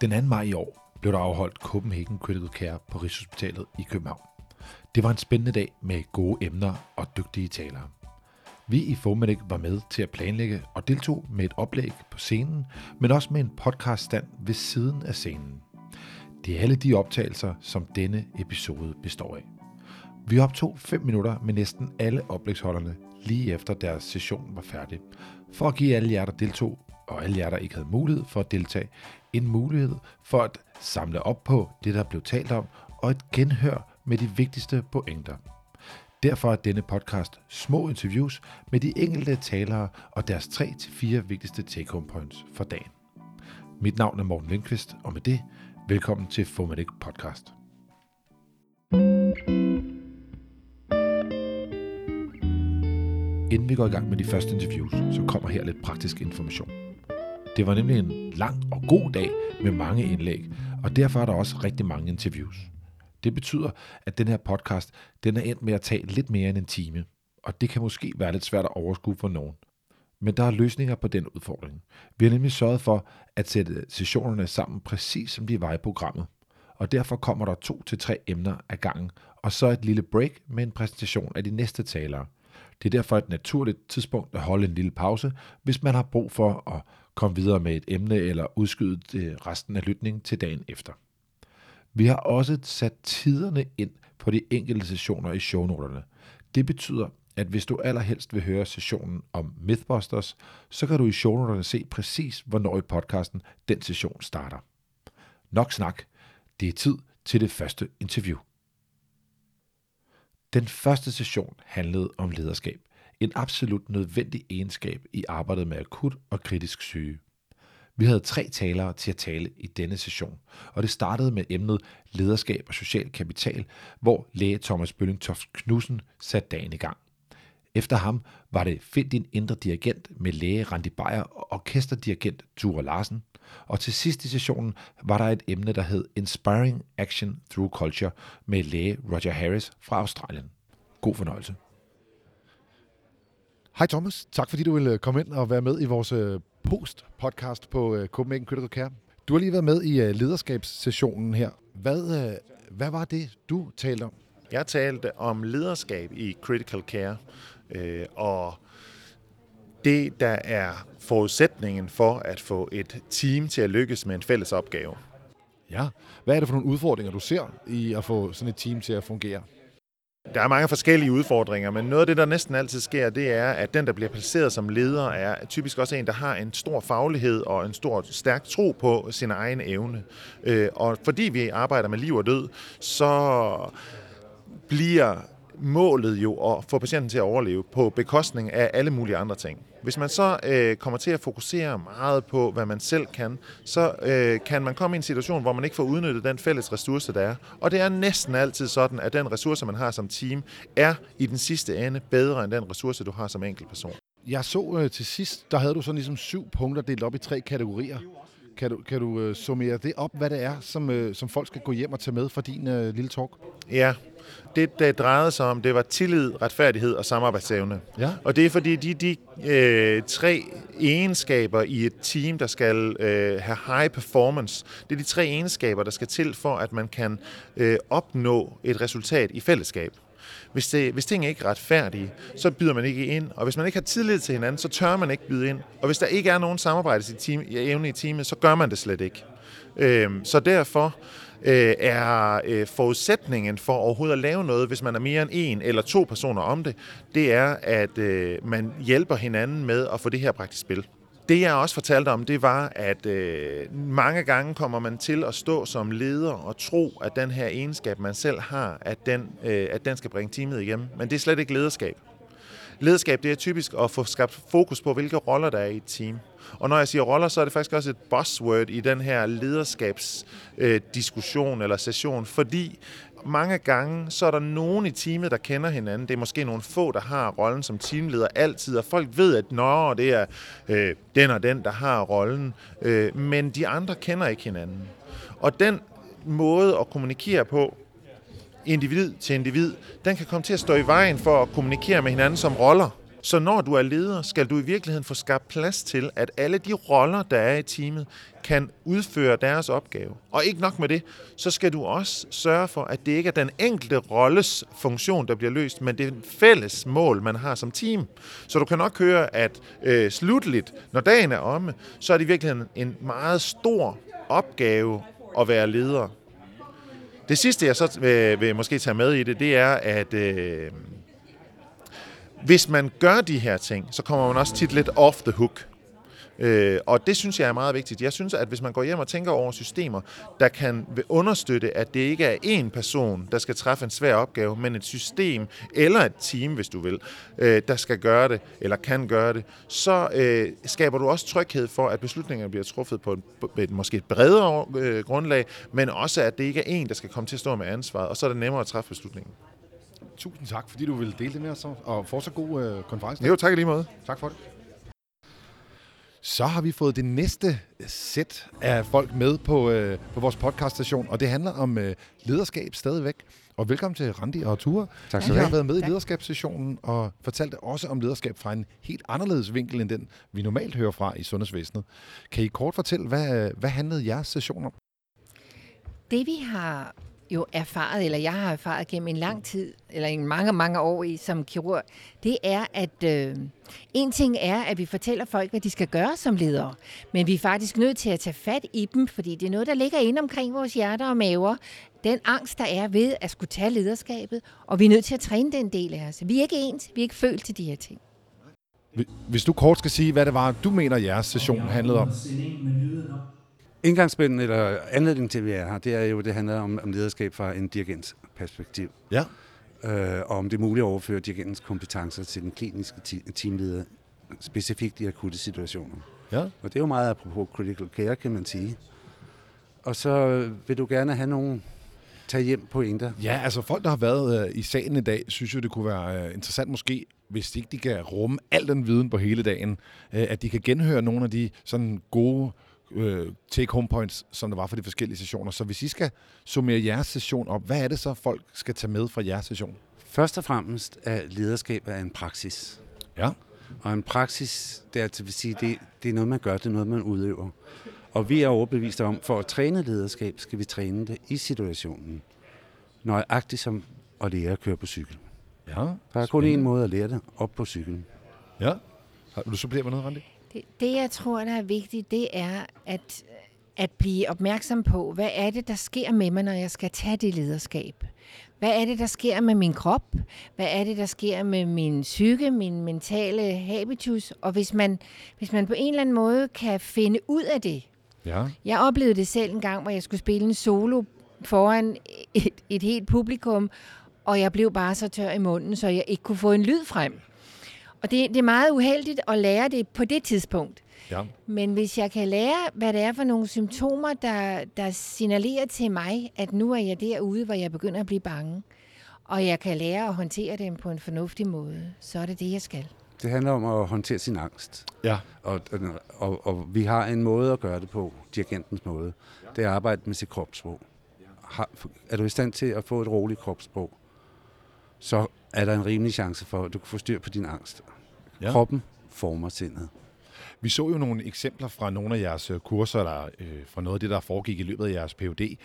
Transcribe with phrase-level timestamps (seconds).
[0.00, 0.28] Den 2.
[0.28, 4.20] maj i år blev der afholdt Copenhagen Critical Care på Rigshospitalet i København.
[4.94, 7.88] Det var en spændende dag med gode emner og dygtige talere.
[8.68, 12.64] Vi i Fomedic var med til at planlægge og deltog med et oplæg på scenen,
[13.00, 15.60] men også med en podcaststand ved siden af scenen.
[16.44, 19.44] Det er alle de optagelser, som denne episode består af.
[20.26, 25.00] Vi optog 5 minutter med næsten alle oplægsholderne lige efter deres session var færdig,
[25.52, 28.40] for at give alle jer, der deltog, og alle jer, der ikke havde mulighed for
[28.40, 28.88] at deltage,
[29.32, 34.00] en mulighed for at samle op på det, der blev talt om, og et genhør
[34.04, 35.36] med de vigtigste pointer.
[36.22, 38.40] Derfor er denne podcast små interviews
[38.72, 42.90] med de enkelte talere og deres 3-4 vigtigste take-home points for dagen.
[43.80, 45.40] Mit navn er Morten Lindqvist, og med det,
[45.88, 47.52] velkommen til Fomatic Podcast.
[53.50, 56.85] Inden vi går i gang med de første interviews, så kommer her lidt praktisk information.
[57.56, 59.30] Det var nemlig en lang og god dag
[59.62, 60.44] med mange indlæg,
[60.84, 62.56] og derfor er der også rigtig mange interviews.
[63.24, 63.70] Det betyder,
[64.06, 64.90] at den her podcast
[65.24, 67.04] den er endt med at tage lidt mere end en time,
[67.42, 69.52] og det kan måske være lidt svært at overskue for nogen.
[70.20, 71.82] Men der er løsninger på den udfordring.
[72.18, 76.26] Vi har nemlig sørget for at sætte sessionerne sammen præcis som de var i programmet.
[76.76, 80.32] Og derfor kommer der to til tre emner ad gangen, og så et lille break
[80.48, 82.26] med en præsentation af de næste talere.
[82.82, 86.32] Det er derfor et naturligt tidspunkt at holde en lille pause, hvis man har brug
[86.32, 86.82] for at
[87.16, 90.92] komme videre med et emne eller udskyde øh, resten af lytningen til dagen efter.
[91.94, 96.02] Vi har også sat tiderne ind på de enkelte sessioner i shownoterne.
[96.54, 100.36] Det betyder, at hvis du allerhelst vil høre sessionen om Mythbusters,
[100.70, 104.58] så kan du i shownoterne se præcis, hvornår i podcasten den session starter.
[105.50, 106.02] Nok snak.
[106.60, 106.94] Det er tid
[107.24, 108.38] til det første interview.
[110.52, 112.80] Den første session handlede om lederskab.
[113.20, 117.18] En absolut nødvendig egenskab i arbejdet med akut og kritisk syge.
[117.96, 120.38] Vi havde tre talere til at tale i denne session,
[120.72, 121.80] og det startede med emnet
[122.12, 123.64] lederskab og social kapital,
[124.00, 126.96] hvor læge Thomas Bøllingtoft Knudsen satte dagen i gang.
[127.74, 132.82] Efter ham var det Find din indre dirigent med læge Randi Beyer og orkesterdirigent Ture
[132.82, 133.22] Larsen.
[133.66, 138.10] Og til sidst i sessionen var der et emne, der hed Inspiring Action Through Culture
[138.46, 140.50] med læge Roger Harris fra Australien.
[141.00, 141.54] God fornøjelse.
[143.78, 146.12] Hej Thomas, tak fordi du ville komme ind og være med i vores
[146.64, 148.90] post-podcast på Copenhagen Critical Care.
[149.28, 151.50] Du har lige været med i lederskabssessionen her.
[151.74, 152.36] Hvad,
[152.70, 154.12] hvad var det, du talte om?
[154.52, 157.16] Jeg talte om lederskab i Critical Care,
[158.16, 158.54] og
[159.84, 164.52] det, der er forudsætningen for at få et team til at lykkes med en fælles
[164.52, 164.94] opgave.
[165.70, 165.88] Ja,
[166.24, 168.92] hvad er det for nogle udfordringer, du ser i at få sådan et team til
[168.92, 169.42] at fungere?
[170.34, 173.50] Der er mange forskellige udfordringer, men noget af det, der næsten altid sker, det er,
[173.50, 176.80] at den, der bliver placeret som leder, er typisk også en, der har en stor
[176.80, 180.02] faglighed og en stor stærk tro på sin egen evne.
[180.44, 182.48] Øh, og fordi vi arbejder med liv og død,
[182.80, 183.70] så
[184.68, 185.16] bliver
[185.58, 189.58] målet jo at få patienten til at overleve på bekostning af alle mulige andre ting.
[189.82, 193.94] Hvis man så øh, kommer til at fokusere meget på, hvad man selv kan, så
[194.02, 197.12] øh, kan man komme i en situation, hvor man ikke får udnyttet den fælles ressource,
[197.12, 197.34] der er.
[197.60, 200.42] Og det er næsten altid sådan, at den ressource, man har som team,
[200.76, 203.92] er i den sidste ende bedre end den ressource, du har som enkelt person.
[204.26, 207.18] Jeg så øh, til sidst, der havde du sådan ligesom syv punkter delt op i
[207.18, 207.98] tre kategorier.
[208.56, 211.46] Kan du, kan du øh, summere det op, hvad det er, som, øh, som folk
[211.46, 213.30] skal gå hjem og tage med fra din øh, lille talk?
[213.70, 213.94] Ja,
[214.56, 217.80] det, det drejede sig om, det var tillid, retfærdighed og samarbejdsevne.
[217.98, 218.10] Ja.
[218.24, 220.42] Og det er fordi, de, de øh, tre
[220.80, 225.82] egenskaber i et team, der skal øh, have high performance, det er de tre egenskaber,
[225.82, 227.18] der skal til for, at man kan
[227.56, 229.92] øh, opnå et resultat i fællesskab.
[230.52, 233.30] Hvis, det, hvis ting ikke er retfærdige, så byder man ikke ind.
[233.36, 235.58] Og hvis man ikke har tillid til hinanden, så tør man ikke byde ind.
[235.80, 239.24] Og hvis der ikke er nogen samarbejdsevne i teamet, så gør man det slet ikke.
[239.76, 240.96] Øh, så derfor
[241.46, 245.62] øh, er øh, forudsætningen for overhovedet at lave noget, hvis man er mere end en
[245.62, 246.76] eller to personer om det,
[247.14, 250.86] det er, at øh, man hjælper hinanden med at få det her praktisk spil.
[251.28, 255.34] Det jeg også fortalte om, det var, at øh, mange gange kommer man til at
[255.34, 259.68] stå som leder og tro, at den her egenskab, man selv har, at den, øh,
[259.70, 260.86] at den skal bringe teamet igennem.
[260.98, 261.96] Men det er slet ikke lederskab.
[262.80, 265.82] Lederskab det er typisk at få skabt fokus på, hvilke roller der er i et
[265.86, 266.18] team.
[266.58, 269.26] Og når jeg siger roller, så er det faktisk også et buzzword i den her
[269.26, 272.78] lederskabsdiskussion øh, eller session, fordi
[273.24, 276.08] mange gange, så er der nogen i teamet, der kender hinanden.
[276.08, 279.52] Det er måske nogle få, der har rollen som teamleder altid, og folk ved, at
[279.52, 280.26] nå, det er
[280.68, 282.54] øh, den og den, der har rollen.
[282.82, 284.82] Øh, men de andre kender ikke hinanden.
[285.40, 285.80] Og den
[286.24, 287.76] måde at kommunikere på,
[288.66, 292.10] individ til individ, den kan komme til at stå i vejen for at kommunikere med
[292.10, 292.90] hinanden som roller
[293.26, 296.58] så når du er leder, skal du i virkeligheden få skabt plads til, at alle
[296.58, 298.06] de roller, der er i teamet,
[298.44, 300.10] kan udføre deres opgave.
[300.32, 301.02] Og ikke nok med det,
[301.36, 305.34] så skal du også sørge for, at det ikke er den enkelte rolles funktion, der
[305.34, 308.06] bliver løst, men det er fælles mål, man har som team.
[308.48, 312.24] Så du kan nok høre, at øh, slutligt, når dagen er omme, så er det
[312.24, 313.98] i virkeligheden en meget stor
[314.28, 315.02] opgave
[315.38, 316.08] at være leder.
[317.28, 320.70] Det sidste, jeg så vil, vil måske tage med i det, det er, at øh,
[322.46, 325.66] hvis man gør de her ting, så kommer man også tit lidt off the hook.
[326.38, 328.02] Øh, og det synes jeg er meget vigtigt.
[328.02, 330.00] Jeg synes, at hvis man går hjem og tænker over systemer,
[330.40, 334.56] der kan understøtte, at det ikke er én person, der skal træffe en svær opgave,
[334.56, 336.98] men et system eller et team, hvis du vil,
[337.38, 341.68] øh, der skal gøre det, eller kan gøre det, så øh, skaber du også tryghed
[341.68, 343.22] for, at beslutningerne bliver truffet på et,
[343.58, 347.10] et måske et bredere øh, grundlag, men også, at det ikke er én, der skal
[347.10, 349.32] komme til at stå med ansvaret, og så er det nemmere at træffe beslutningen.
[350.16, 353.24] Tusind tak, fordi du vil dele det med os, og fortsat god øh, konference.
[353.24, 353.86] Jo, tak i lige måde.
[354.06, 354.36] Tak for det.
[356.22, 361.06] Så har vi fået det næste sæt af folk med på, øh, på vores podcaststation,
[361.08, 363.14] og det handler om øh, lederskab stadigvæk.
[363.56, 364.86] Og velkommen til Randi og Ture.
[365.10, 365.44] Tak skal du have.
[365.44, 369.80] har været med i lederskabssessionen og fortalte også om lederskab fra en helt anderledes vinkel
[369.80, 371.84] end den, vi normalt hører fra i sundhedsvæsenet.
[372.30, 374.72] Kan I kort fortælle, hvad, hvad handlede jeres session om?
[376.10, 376.94] Det vi har
[377.30, 381.04] jo erfaret, eller jeg har erfaret gennem en lang tid, eller en mange, mange år
[381.04, 381.82] i som kirurg,
[382.22, 383.36] det er, at øh,
[383.94, 386.74] en ting er, at vi fortæller folk, hvad de skal gøre som ledere,
[387.12, 389.66] men vi er faktisk nødt til at tage fat i dem, fordi det er noget,
[389.66, 391.56] der ligger inde omkring vores hjerter og maver.
[392.04, 395.20] Den angst, der er ved at skulle tage lederskabet, og vi er nødt til at
[395.20, 396.22] træne den del af os.
[396.26, 398.00] Vi er ikke ens, vi er ikke følt til de her ting.
[399.28, 402.10] Hvis du kort skal sige, hvad det var, du mener, jeres session handlede om.
[403.86, 406.92] Indgangsspænden, eller anledningen til, at vi er her, det er jo, det handler om, om
[406.92, 408.90] lederskab fra en dirigents perspektiv.
[409.10, 409.24] Ja.
[409.84, 413.00] Øh, og om det er muligt at overføre dirigentens kompetencer til den kliniske
[413.34, 413.84] teamleder,
[414.40, 415.96] specifikt i akutte situationer.
[416.32, 416.40] Ja.
[416.40, 418.76] Og det er jo meget apropos critical care, kan man sige.
[419.82, 421.62] Og så vil du gerne have nogen
[422.28, 423.12] tage hjem pointer.
[423.22, 425.84] Ja, altså folk, der har været øh, i salen i dag, synes jo, det kunne
[425.84, 429.70] være øh, interessant måske, hvis ikke de kan rumme al den viden på hele dagen,
[430.12, 432.52] øh, at de kan genhøre nogle af de sådan gode
[432.90, 435.50] øh, take-home points, som der var for de forskellige sessioner.
[435.50, 436.10] Så hvis I skal
[436.44, 439.76] summere jeres session op, hvad er det så, folk skal tage med fra jeres session?
[440.06, 442.80] Først og fremmest er lederskab af en praksis.
[443.18, 443.30] Ja.
[443.80, 446.66] Og en praksis, det er altså vil sige, det, det er noget, man gør, det
[446.66, 447.50] er noget, man udøver.
[448.12, 452.22] Og vi er overbevist om, for at træne lederskab, skal vi træne det i situationen.
[453.04, 453.84] Nøjagtigt som
[454.20, 455.18] at lære at køre på cykel.
[455.68, 455.80] Ja.
[456.14, 458.04] Der er kun én måde at lære det, op på cyklen.
[458.60, 458.72] Ja.
[459.36, 460.24] Vil du supplere med noget, Randi?
[460.56, 463.24] Det, det, jeg tror, der er vigtigt, det er at,
[463.76, 467.16] at blive opmærksom på, hvad er det, der sker med mig, når jeg skal tage
[467.16, 468.04] det lederskab?
[468.58, 470.02] Hvad er det, der sker med min krop?
[470.56, 474.32] Hvad er det, der sker med min psyke, min mentale habitus?
[474.40, 474.98] Og hvis man,
[475.38, 477.82] hvis man på en eller anden måde kan finde ud af det.
[478.26, 478.44] Ja.
[478.64, 481.02] Jeg oplevede det selv en gang, hvor jeg skulle spille en solo
[481.42, 481.96] foran
[482.34, 483.70] et, et helt publikum,
[484.24, 486.84] og jeg blev bare så tør i munden, så jeg ikke kunne få en lyd
[486.84, 487.20] frem.
[488.06, 490.82] Og det, det er meget uheldigt at lære det på det tidspunkt.
[491.10, 491.22] Ja.
[491.46, 495.90] Men hvis jeg kan lære, hvad det er for nogle symptomer, der, der signalerer til
[495.90, 498.62] mig, at nu er jeg derude, hvor jeg begynder at blive bange,
[499.24, 502.52] og jeg kan lære at håndtere dem på en fornuftig måde, så er det det,
[502.52, 502.88] jeg skal.
[503.22, 504.84] Det handler om at håndtere sin angst.
[505.04, 505.18] Ja.
[505.42, 505.60] Og,
[506.08, 509.12] og, og vi har en måde at gøre det på, dirigentens måde.
[509.56, 510.80] Det er at arbejde med sit kropssprog.
[511.42, 511.68] Har,
[512.10, 513.98] er du i stand til at få et roligt kropssprog,
[514.98, 517.82] så er der en rimelig chance for, at du kan få styr på din angst.
[518.40, 518.50] Ja.
[518.50, 519.88] Kroppen former sindet.
[520.60, 523.96] Vi så jo nogle eksempler fra nogle af jeres øh, kurser, der, øh, fra noget
[523.96, 525.56] af det, der foregik i løbet af jeres PhD,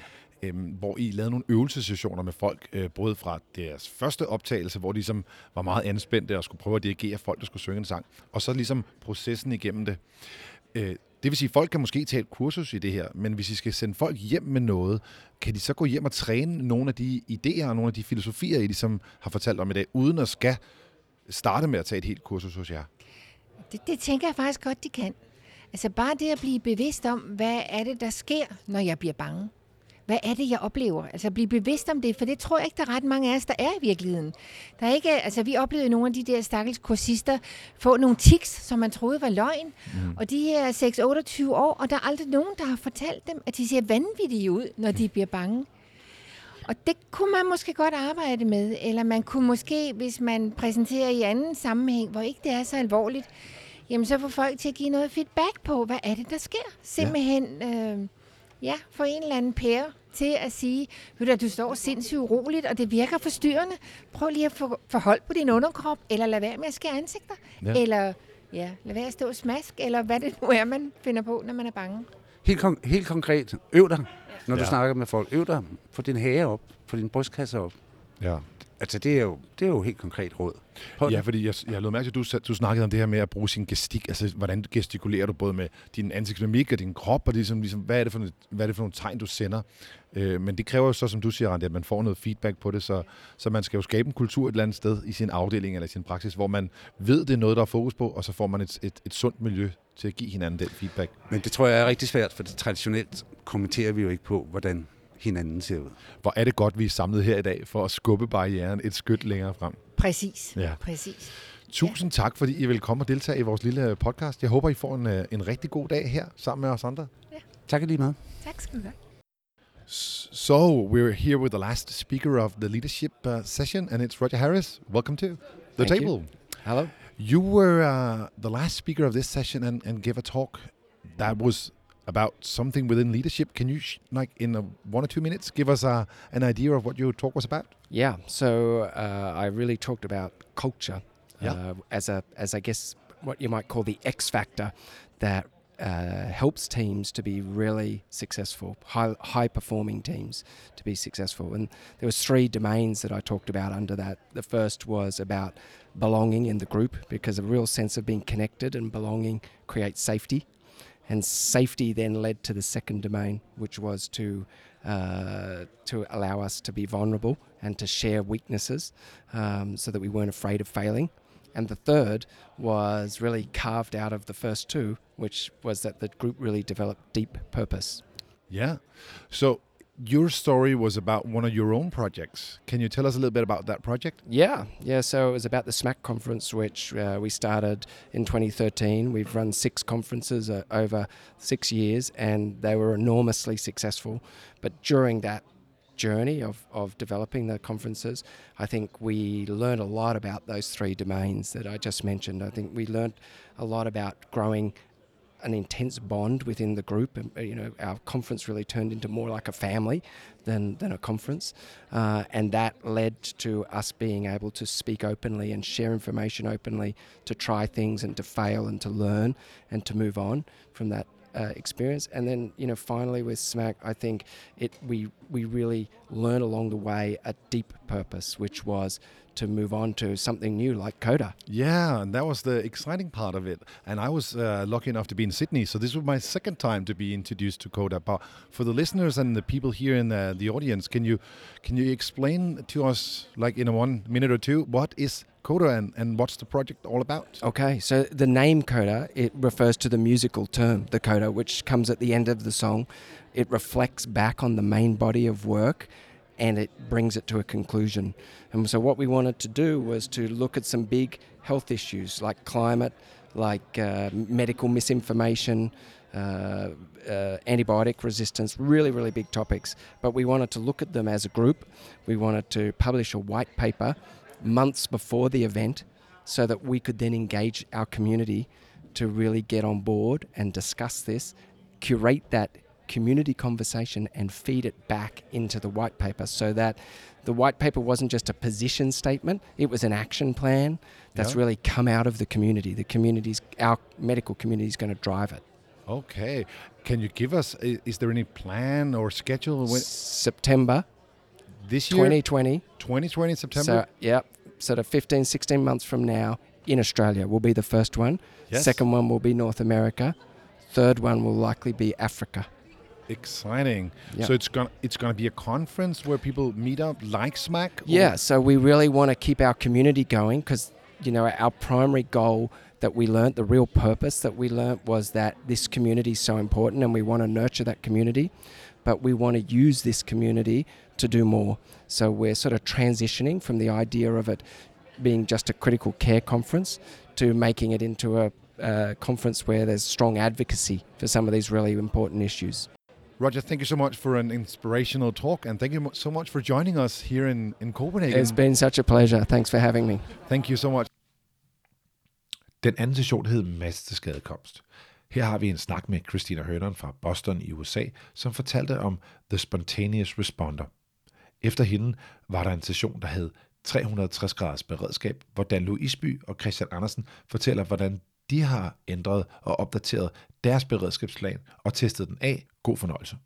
[0.44, 4.92] øh, hvor I lavede nogle øvelsessessioner med folk, øh, både fra deres første optagelse, hvor
[4.92, 5.26] de ligesom
[5.56, 8.42] var meget anspændte og skulle prøve at dirigere folk, der skulle synge en sang, og
[8.42, 9.98] så ligesom processen igennem det.
[10.76, 13.34] Øh, det vil sige, at folk kan måske tage et kursus i det her, men
[13.34, 15.02] hvis I skal sende folk hjem med noget,
[15.42, 18.04] kan de så gå hjem og træne nogle af de idéer og nogle af de
[18.04, 20.58] filosofier, I ligesom har fortalt om i dag, uden at skal
[21.32, 22.84] starte med at tage et helt kursus hos jer?
[23.72, 25.14] Det, det tænker jeg faktisk godt, de kan.
[25.74, 29.14] Altså bare det at blive bevidst om, hvad er det, der sker, når jeg bliver
[29.14, 29.50] bange.
[30.06, 31.04] Hvad er det, jeg oplever?
[31.04, 33.32] Altså at blive bevidst om det, for det tror jeg ikke, der er ret mange
[33.32, 34.34] af os, der er i virkeligheden.
[34.80, 37.38] Der er ikke, altså vi oplevede nogle af de der stakkels kursister
[37.80, 39.74] få nogle tics, som man troede var løgn.
[39.94, 40.18] Mm.
[40.18, 40.72] Og de her
[41.50, 44.52] 6-28 år, og der er aldrig nogen, der har fortalt dem, at de ser vanvittige
[44.52, 45.66] ud, når de bliver bange.
[46.68, 51.10] Og det kunne man måske godt arbejde med, eller man kunne måske, hvis man præsenterer
[51.10, 53.26] i anden sammenhæng, hvor ikke det er så alvorligt,
[53.90, 56.58] jamen så får folk til at give noget feedback på, hvad er det, der sker.
[56.84, 58.00] Simpelthen, ja, øh,
[58.62, 60.88] ja for en eller anden pære til at sige,
[61.18, 63.76] ved du, du står sindssygt uroligt, og det virker forstyrrende.
[64.14, 66.98] Prøv lige at få, få hold på din underkrop, eller lad være med at skære
[66.98, 67.36] ansigter.
[67.66, 67.82] Ja.
[67.82, 68.14] Eller
[68.54, 71.44] ja, lad være at stå og smask, eller hvad det nu er, man finder på,
[71.46, 72.06] når man er bange.
[72.46, 74.06] Helt, kon- helt konkret, øv dig,
[74.52, 74.70] når du Ja.
[74.70, 75.28] snakker med folk.
[75.32, 77.74] Øv dig, få din hage op, få din brystkasse op.
[78.22, 78.38] Ja.
[78.80, 80.54] Altså, det er jo, det er jo helt konkret råd.
[80.98, 81.24] Prøv Ja, det.
[81.24, 83.30] fordi jeg, jeg lod mærke til, at du, du snakkede om det her med at
[83.30, 84.08] bruge sin gestik.
[84.08, 88.00] Altså, hvordan gestikulerer du både med din ansigtsmimik og din krop, og ligesom, ligesom, hvad,
[88.00, 89.62] er det for, hvad er det for nogle tegn, du sender?
[90.16, 92.58] Øh, men det kræver jo så, som du siger, Randi, at man får noget feedback
[92.58, 93.04] på det, så,
[93.38, 95.86] så man skal jo skabe en kultur et eller andet sted i sin afdeling eller
[95.86, 98.32] i sin praksis, hvor man ved, det er noget, der er fokus på, og så
[98.32, 101.12] får man et, et, et sundt miljø til at give hinanden den feedback.
[101.30, 104.88] Men det tror jeg er rigtig svært, for traditionelt kommenterer vi jo ikke på, hvordan
[105.18, 105.90] hinanden ser ud.
[106.22, 108.94] Hvor er det godt, vi er samlet her i dag for at skubbe barrieren et
[108.94, 109.74] skyt længere frem.
[109.98, 110.54] Præcis.
[110.56, 110.72] Ja.
[110.82, 111.32] Præcis.
[111.72, 114.42] Tusind tak, fordi I vil komme og deltage i vores lille podcast.
[114.42, 117.08] Jeg håber, I får en, øh, en rigtig god dag her sammen med os andre.
[117.68, 118.16] Tak lige meget.
[118.44, 118.94] Tak skal du have.
[119.88, 124.38] So we're here with the last speaker of the leadership uh, session, and it's Roger
[124.38, 124.82] Harris.
[124.94, 126.08] Welcome to the Thank you.
[126.08, 126.24] table.
[126.66, 126.88] Hello.
[127.20, 130.60] You, were uh, the last speaker of this session and, and gave a talk
[131.18, 131.72] that was
[132.12, 133.48] about something within leadership.
[133.54, 134.62] Can you, sh- like, in a,
[134.98, 137.66] one or two minutes, give us uh, an idea of what your talk was about?
[137.90, 138.16] Yeah.
[138.28, 141.02] So uh, I really talked about culture
[141.42, 141.54] Yeah.
[141.54, 142.96] uh, as a as I guess
[143.28, 144.68] what you might call the X factor
[145.20, 145.46] that
[145.80, 150.44] uh, helps teams to be really successful, high high performing teams
[150.78, 151.48] to be successful.
[151.56, 154.18] And there was three domains that I talked about under that.
[154.34, 155.52] The first was about
[155.98, 160.46] belonging in the group because a real sense of being connected and belonging creates safety.
[161.10, 164.46] And safety then led to the second domain, which was to
[164.86, 168.94] uh, to allow us to be vulnerable and to share weaknesses,
[169.34, 171.10] um, so that we weren't afraid of failing.
[171.54, 172.26] And the third
[172.58, 177.14] was really carved out of the first two, which was that the group really developed
[177.14, 178.02] deep purpose.
[178.50, 178.78] Yeah.
[179.30, 179.60] So
[180.04, 182.60] your story was about one of your own projects.
[182.66, 184.22] Can you tell us a little bit about that project?
[184.28, 185.02] Yeah, yeah.
[185.02, 189.14] So it was about the SMAC conference, which uh, we started in 2013.
[189.14, 194.22] We've run six conferences uh, over six years, and they were enormously successful.
[194.62, 195.44] But during that
[195.98, 198.24] journey of, of developing the conferences,
[198.58, 202.42] I think we learned a lot about those three domains that I just mentioned.
[202.42, 203.14] I think we learned
[203.60, 204.74] a lot about growing
[205.44, 207.18] an intense bond within the group.
[207.18, 210.04] And, uh, you know, our conference really turned into more like a family
[210.46, 211.54] than, than a conference.
[211.92, 216.96] Uh, and that led to us being able to speak openly and share information openly,
[217.26, 219.36] to try things and to fail and to learn
[219.70, 222.08] and to move on from that uh, experience.
[222.14, 224.26] And then, you know, finally with SMAC, I think
[224.58, 229.00] it we we really learn along the way a deep purpose, which was
[229.36, 231.34] to move on to something new like Coda.
[231.46, 233.62] Yeah, and that was the exciting part of it.
[233.86, 236.60] And I was uh, lucky enough to be in Sydney, so this was my second
[236.60, 238.00] time to be introduced to Coda.
[238.00, 241.20] But for the listeners and the people here in the, the audience, can you
[241.64, 245.70] can you explain to us, like in a one minute or two, what is Coda
[245.70, 247.40] and, and what's the project all about?
[247.42, 251.90] Okay, so the name coda it refers to the musical term, the coda, which comes
[251.90, 252.88] at the end of the song.
[253.34, 255.88] It reflects back on the main body of work,
[256.38, 258.14] and it brings it to a conclusion.
[258.52, 262.22] And so what we wanted to do was to look at some big health issues
[262.22, 262.94] like climate,
[263.34, 265.72] like uh, medical misinformation.
[266.14, 266.72] Uh,
[267.08, 269.76] uh, antibiotic resistance, really, really big topics.
[270.02, 271.66] But we wanted to look at them as a group.
[272.06, 273.96] We wanted to publish a white paper
[274.46, 275.84] months before the event
[276.26, 278.48] so that we could then engage our community
[278.94, 281.34] to really get on board and discuss this,
[281.80, 282.58] curate that
[282.88, 286.78] community conversation and feed it back into the white paper so that
[287.24, 290.78] the white paper wasn't just a position statement, it was an action plan
[291.16, 291.40] that's Yeah.
[291.40, 292.74] really come out of the community.
[292.74, 295.42] The community's, our medical community is going to drive it.
[295.88, 296.46] Okay.
[296.84, 300.84] Can you give us, is there any plan or schedule September
[301.70, 301.98] this year?
[302.06, 302.62] 2020.
[302.80, 303.86] 2020 September?
[303.88, 304.26] So, yep,
[304.60, 308.20] sort of 15, 16 months from now in Australia will be the first one.
[308.50, 308.64] Yes.
[308.64, 310.16] Second one will be North America.
[310.72, 312.46] Third one will likely be Africa.
[313.10, 313.92] Exciting.
[314.16, 314.26] Yeah.
[314.26, 317.82] So it's gonna it's gonna be a conference where people meet up like Smack.
[317.82, 320.72] or- Yeah, so we really want to keep our community going because,
[321.04, 325.12] you know, our primary goal that we learnt, the real purpose that we learnt was
[325.12, 328.32] that this community is so important and we want to nurture that community,
[328.84, 330.66] but we want to use this community
[331.02, 331.58] to do more.
[331.88, 334.44] So we're sort of transitioning from the idea of it
[335.02, 336.80] being just a critical care conference
[337.16, 341.52] to making it into a, a conference where there's strong advocacy for some of these
[341.52, 342.70] really important issues.
[343.20, 346.42] Roger, thank you so much for an inspirational talk, and thank you so much for
[346.42, 348.20] joining us here in in Copenhagen.
[348.20, 349.26] It's been such a pleasure.
[349.26, 350.00] Thanks for having me.
[350.28, 350.88] Thank you so much.
[352.64, 354.64] Den anden session hed Masse til skadekomst.
[355.12, 359.00] Her har vi en snak med Christina Hernon fra Boston i USA, som fortalte om
[359.30, 360.66] The Spontaneous Responder.
[361.42, 361.98] Efter hende
[362.30, 363.30] var der en session, der hed
[363.64, 369.60] 360 graders beredskab, hvor Dan Isby og Christian Andersen fortæller, hvordan de har ændret og
[369.60, 370.10] opdateret
[370.44, 372.48] deres beredskabsplan og testet den af.
[372.64, 373.18] God fornøjelse.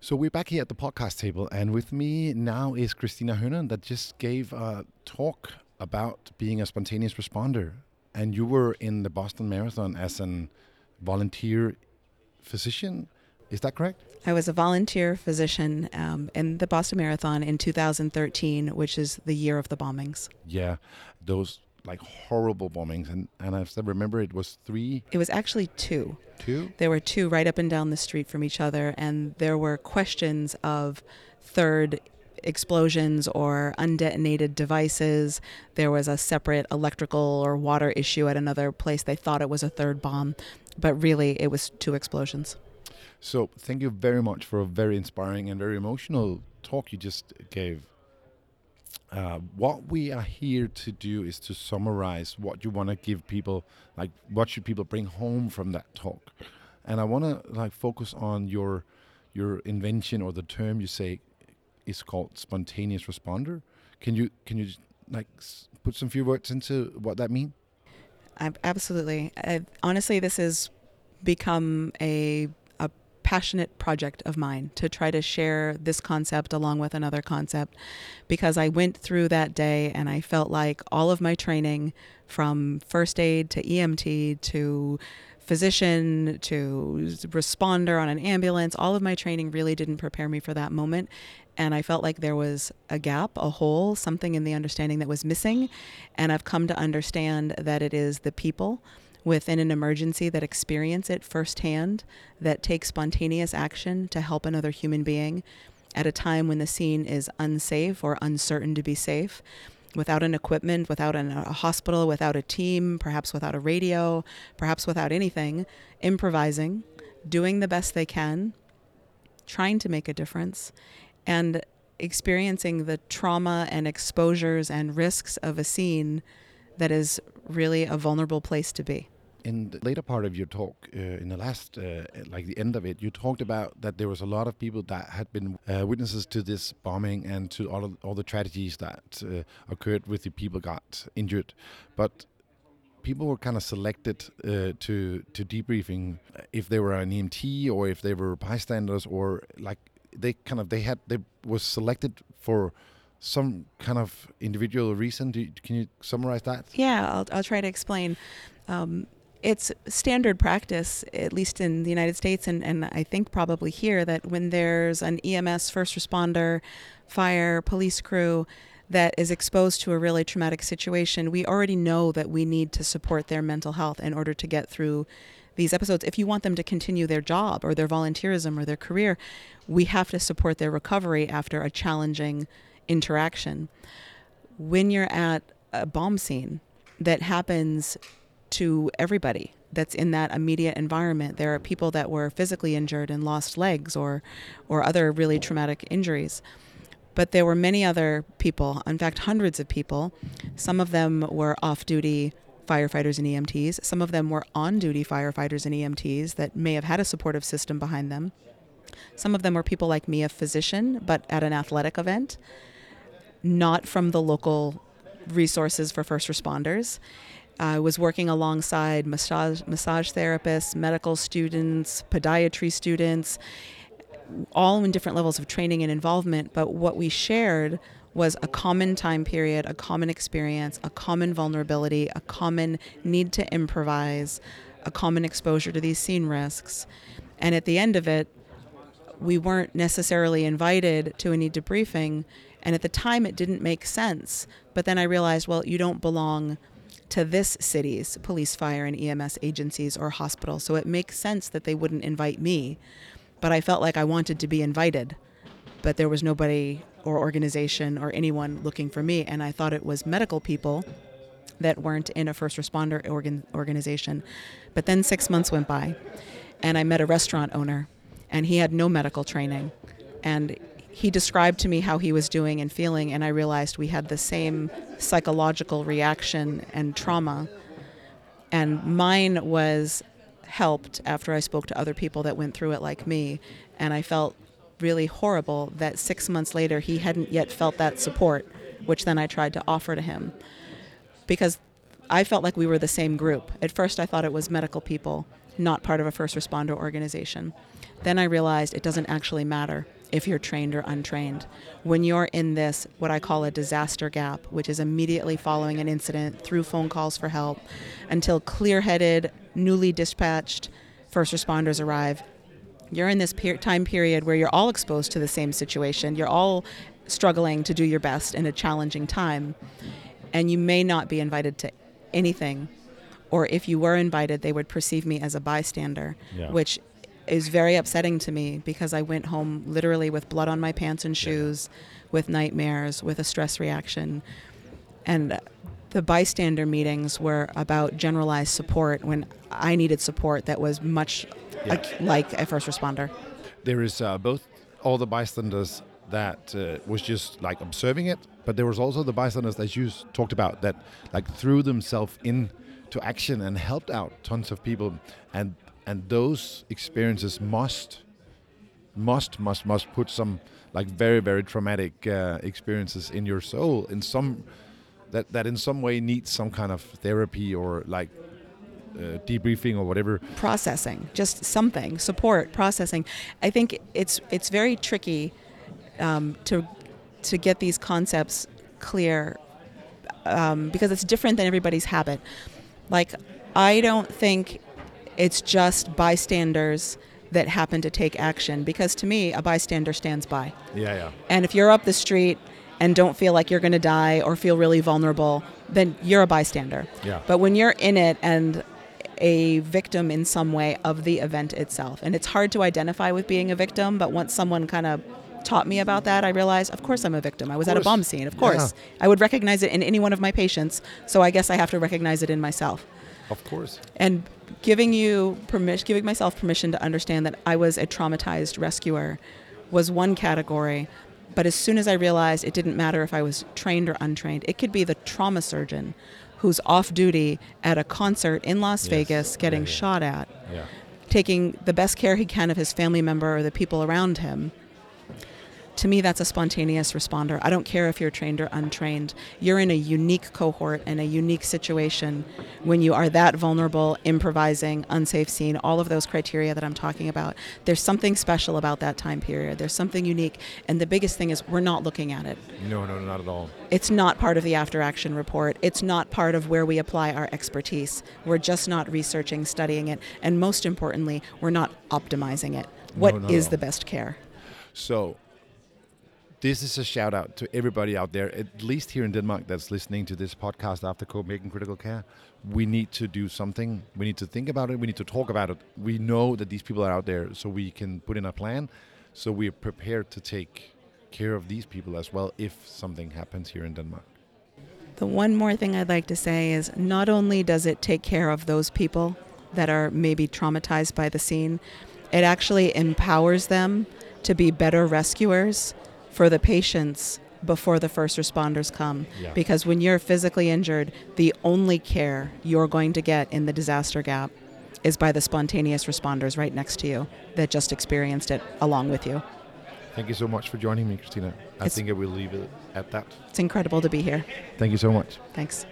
[0.00, 3.68] So we're back here at the podcast table, and with me now is Christina Hernan
[3.68, 7.70] that just gave a talk about being a spontaneous responder.
[8.14, 10.48] And you were in the Boston Marathon as an
[11.00, 11.76] volunteer
[12.42, 13.08] physician.
[13.50, 14.00] Is that correct?
[14.26, 19.34] I was a volunteer physician um, in the Boston Marathon in 2013, which is the
[19.34, 20.28] year of the bombings.
[20.46, 20.76] Yeah,
[21.24, 25.68] those like horrible bombings, and and I still remember it was three, It was actually
[25.78, 26.16] two.
[26.38, 26.72] two.
[26.78, 29.78] There were two right up and down the street from each other, and there were
[29.78, 31.02] questions of
[31.40, 31.98] third
[32.42, 35.40] explosions or undetonated devices.
[35.74, 39.02] There was a separate electrical or water issue at another place.
[39.02, 40.36] They thought it was a third bomb,
[40.78, 42.56] but really it was two explosions.
[43.20, 47.32] So thank you very much for a very inspiring and very emotional talk you just
[47.50, 47.86] gave.
[49.12, 53.26] Uh, what we are here to do is to summarize what you want to give
[53.26, 53.64] people,
[53.96, 56.30] like what should people bring home from that talk,
[56.84, 58.84] and I want to like focus on your
[59.32, 61.20] your invention or the term you say
[61.86, 63.62] is called spontaneous responder.
[64.00, 64.68] Can you can you
[65.10, 65.26] like
[65.82, 67.52] put some few words into what that mean?
[68.64, 69.32] Absolutely.
[69.36, 70.70] I, honestly, this has
[71.22, 72.48] become a
[73.30, 77.76] passionate project of mine to try to share this concept along with another concept
[78.26, 81.92] because I went through that day and I felt like all of my training
[82.26, 84.98] from first aid to EMT to
[85.38, 90.52] physician to responder on an ambulance all of my training really didn't prepare me for
[90.52, 91.08] that moment
[91.56, 95.08] and I felt like there was a gap, a hole, something in the understanding that
[95.08, 95.68] was missing.
[96.14, 98.80] And I've come to understand that it is the people
[99.24, 102.04] within an emergency that experience it firsthand,
[102.40, 105.42] that take spontaneous action to help another human being
[105.94, 109.42] at a time when the scene is unsafe or uncertain to be safe.
[109.96, 114.24] Without an equipment, without an, a hospital, without a team, perhaps without a radio,
[114.56, 115.66] perhaps without anything,
[116.00, 116.84] improvising,
[117.28, 118.54] doing the best they can,
[119.46, 120.70] trying to make a difference,
[121.26, 121.60] and
[121.98, 126.22] experiencing the trauma and exposures and risks of a scene
[126.80, 129.00] that is really a vulnerable place to be.
[129.44, 132.76] in the later part of your talk, uh, in the last, uh, like the end
[132.76, 135.58] of it, you talked about that there was a lot of people that had been
[135.66, 139.42] uh, witnesses to this bombing and to all of, all the tragedies that uh,
[139.74, 141.54] occurred with the people got injured,
[141.96, 142.26] but
[143.02, 146.18] people were kind of selected uh, to to debriefing
[146.52, 149.78] if they were an EMT or if they were bystanders or like
[150.22, 152.12] they kind of they had they was selected
[152.46, 152.72] for
[153.20, 155.32] some kind of individual reason.
[155.34, 156.64] You, can you summarize that?
[156.72, 158.16] Yeah, I'll, I'll try to explain.
[158.66, 159.06] Um,
[159.42, 164.04] it's standard practice, at least in the United States, and, and I think probably here,
[164.04, 166.60] that when there's an EMS first responder,
[167.06, 168.46] fire, police crew
[168.88, 172.84] that is exposed to a really traumatic situation, we already know that we need to
[172.84, 175.06] support their mental health in order to get through
[175.56, 176.04] these episodes.
[176.04, 179.16] If you want them to continue their job or their volunteerism or their career,
[179.68, 182.46] we have to support their recovery after a challenging
[182.88, 183.68] interaction.
[184.58, 186.60] When you're at a bomb scene
[187.00, 187.96] that happens
[188.50, 193.24] to everybody that's in that immediate environment, there are people that were physically injured and
[193.24, 194.22] lost legs or,
[194.68, 196.42] or other really traumatic injuries.
[197.14, 200.12] But there were many other people, in fact, hundreds of people.
[200.56, 202.32] Some of them were off duty
[202.66, 203.84] firefighters and EMTs.
[203.84, 207.44] Some of them were on duty firefighters and EMTs that may have had a supportive
[207.44, 208.32] system behind them.
[209.16, 212.38] Some of them were people like me, a physician, but at an athletic event,
[213.42, 214.82] not from the local
[215.28, 216.98] resources for first responders.
[217.58, 223.38] I was working alongside massage, massage therapists, medical students, podiatry students,
[224.52, 226.52] all in different levels of training and involvement.
[226.52, 227.78] But what we shared
[228.14, 233.52] was a common time period, a common experience, a common vulnerability, a common need to
[233.52, 234.40] improvise,
[234.84, 236.86] a common exposure to these scene risks.
[237.38, 238.28] And at the end of it,
[239.20, 242.24] we weren't necessarily invited to any debriefing.
[242.62, 244.46] And at the time, it didn't make sense.
[244.74, 246.58] But then I realized, well, you don't belong
[247.10, 250.64] to this city's police, fire, and EMS agencies or hospitals.
[250.64, 252.78] So it makes sense that they wouldn't invite me.
[253.40, 255.16] But I felt like I wanted to be invited.
[255.82, 259.24] But there was nobody or organization or anyone looking for me.
[259.24, 260.84] And I thought it was medical people
[261.60, 264.22] that weren't in a first responder organ- organization.
[264.74, 265.94] But then six months went by,
[266.62, 267.88] and I met a restaurant owner,
[268.30, 269.70] and he had no medical training.
[270.22, 270.58] And
[270.92, 274.08] he described to me how he was doing and feeling, and I realized we had
[274.08, 277.48] the same psychological reaction and trauma.
[278.52, 280.02] And mine was
[280.42, 283.40] helped after I spoke to other people that went through it like me.
[283.78, 284.34] And I felt
[284.80, 288.46] really horrible that six months later he hadn't yet felt that support,
[288.84, 290.32] which then I tried to offer to him.
[291.28, 291.58] Because
[292.08, 293.52] I felt like we were the same group.
[293.62, 295.26] At first, I thought it was medical people,
[295.56, 297.52] not part of a first responder organization.
[298.02, 301.46] Then I realized it doesn't actually matter if you're trained or untrained.
[301.82, 305.88] When you're in this, what I call a disaster gap, which is immediately following an
[305.88, 307.58] incident through phone calls for help
[308.08, 310.68] until clear headed, newly dispatched
[311.08, 312.22] first responders arrive,
[312.92, 316.16] you're in this per- time period where you're all exposed to the same situation.
[316.16, 316.64] You're all
[317.06, 319.54] struggling to do your best in a challenging time.
[320.32, 321.70] And you may not be invited to
[322.12, 322.68] anything.
[323.30, 326.50] Or if you were invited, they would perceive me as a bystander, Yeah.
[326.50, 326.80] which
[327.30, 331.04] is very upsetting to me because I went home literally with blood on my pants
[331.04, 331.68] and shoes,
[332.10, 334.22] with nightmares, with a stress reaction.
[335.06, 335.38] And
[335.90, 341.26] the bystander meetings were about generalized support when I needed support that was much
[341.66, 343.10] like, like a first responder.
[343.64, 344.46] There is uh, both
[344.82, 349.12] all the bystanders that uh, was just like observing it, but there was also the
[349.12, 350.76] bystanders that you talked about that
[351.12, 354.98] like threw themselves into action and helped out tons of people,
[355.32, 355.54] and
[355.86, 358.00] and those experiences must
[358.96, 360.40] must must must put some
[360.72, 364.44] like very very traumatic uh, experiences in your soul in some
[365.10, 368.08] that that in some way needs some kind of therapy or like
[368.96, 373.04] uh, debriefing or whatever processing, just something, support, processing.
[373.42, 375.32] I think it's it's very tricky
[375.98, 376.66] um, to
[377.22, 378.46] to get these concepts
[378.80, 379.36] clear
[380.24, 382.20] um, because it's different than everybody's habit.
[382.88, 383.14] Like,
[383.54, 384.60] I don't think
[385.20, 386.96] it's just bystanders
[387.30, 390.52] that happen to take action because to me, a bystander stands by.
[390.74, 392.38] yeah yeah And if you're up the street
[392.80, 396.26] and don't feel like you're going to die or feel really vulnerable, then you're a
[396.26, 396.86] bystander.
[397.04, 397.20] Yeah.
[397.26, 398.64] But when you're in it and
[399.18, 403.26] a victim in some way of the event itself, and it's hard to identify with
[403.28, 405.02] being a victim, but once someone kind of
[405.44, 407.50] taught me about that, I realized, of course, I'm a victim.
[407.50, 408.72] I was at a bomb scene, of course.
[409.00, 411.70] I would recognize it in any one of my patients, so I guess I have
[411.70, 412.86] to recognize it in myself
[413.30, 414.22] of course and
[414.62, 419.18] giving you permission giving myself permission to understand that I was a traumatized rescuer
[419.70, 420.88] was one category
[421.34, 424.44] but as soon as I realized it didn't matter if I was trained or untrained
[424.48, 425.94] it could be the trauma surgeon
[426.38, 428.90] who's off duty at a concert in Las Yes.
[428.90, 429.74] Vegas getting Yeah, yeah.
[429.74, 430.64] shot at yeah
[431.08, 434.52] taking the best care he can of his family member or the people around him.
[435.76, 437.38] To me, that's a spontaneous responder.
[437.42, 439.14] I don't care if you're trained or untrained.
[439.40, 442.24] You're in a unique cohort and a unique situation
[442.64, 447.08] when you are that vulnerable, improvising, unsafe scene, all of those criteria that I'm talking
[447.08, 447.34] about.
[447.64, 449.58] There's something special about that time period.
[449.58, 450.38] There's something unique.
[450.68, 452.36] And the biggest thing is we're not looking at it.
[452.68, 453.48] No, no, not at all.
[453.70, 455.56] It's not part of the after action report.
[455.62, 458.02] It's not part of where we apply our expertise.
[458.26, 462.66] We're just not researching, studying it, and most importantly, we're not optimizing it.
[462.96, 463.50] What is not at all.
[463.50, 464.18] the best care?
[464.72, 465.16] So,
[466.40, 469.70] this is a shout out to everybody out there, at least here in Denmark, that's
[469.70, 472.04] listening to this podcast after Copenhagen Critical Care.
[472.50, 473.82] We need to do something.
[473.94, 474.80] We need to think about it.
[474.80, 475.58] We need to talk about it.
[475.76, 478.70] We know that these people are out there, so we can put in a plan.
[479.12, 480.74] So we are prepared to take
[481.10, 484.04] care of these people as well if something happens here in Denmark.
[484.96, 488.30] The one more thing I'd like to say is not only does it take care
[488.30, 489.16] of those people
[489.52, 491.60] that are maybe traumatized by the scene,
[492.12, 493.86] it actually empowers them
[494.22, 495.74] to be better rescuers
[496.10, 499.06] for the patients before the first responders come.
[499.20, 499.32] Yeah.
[499.34, 504.02] Because when you're physically injured, the only care you're going to get in the disaster
[504.02, 504.30] gap
[504.84, 509.06] is by the spontaneous responders right next to you that just experienced it along with
[509.06, 509.22] you.
[509.94, 511.28] Thank you so much for joining me, Christina.
[511.60, 513.04] I It's- think I will leave it at that.
[513.30, 514.22] It's incredible to be here.
[514.58, 515.18] Thank you so much.
[515.34, 515.66] Thanks.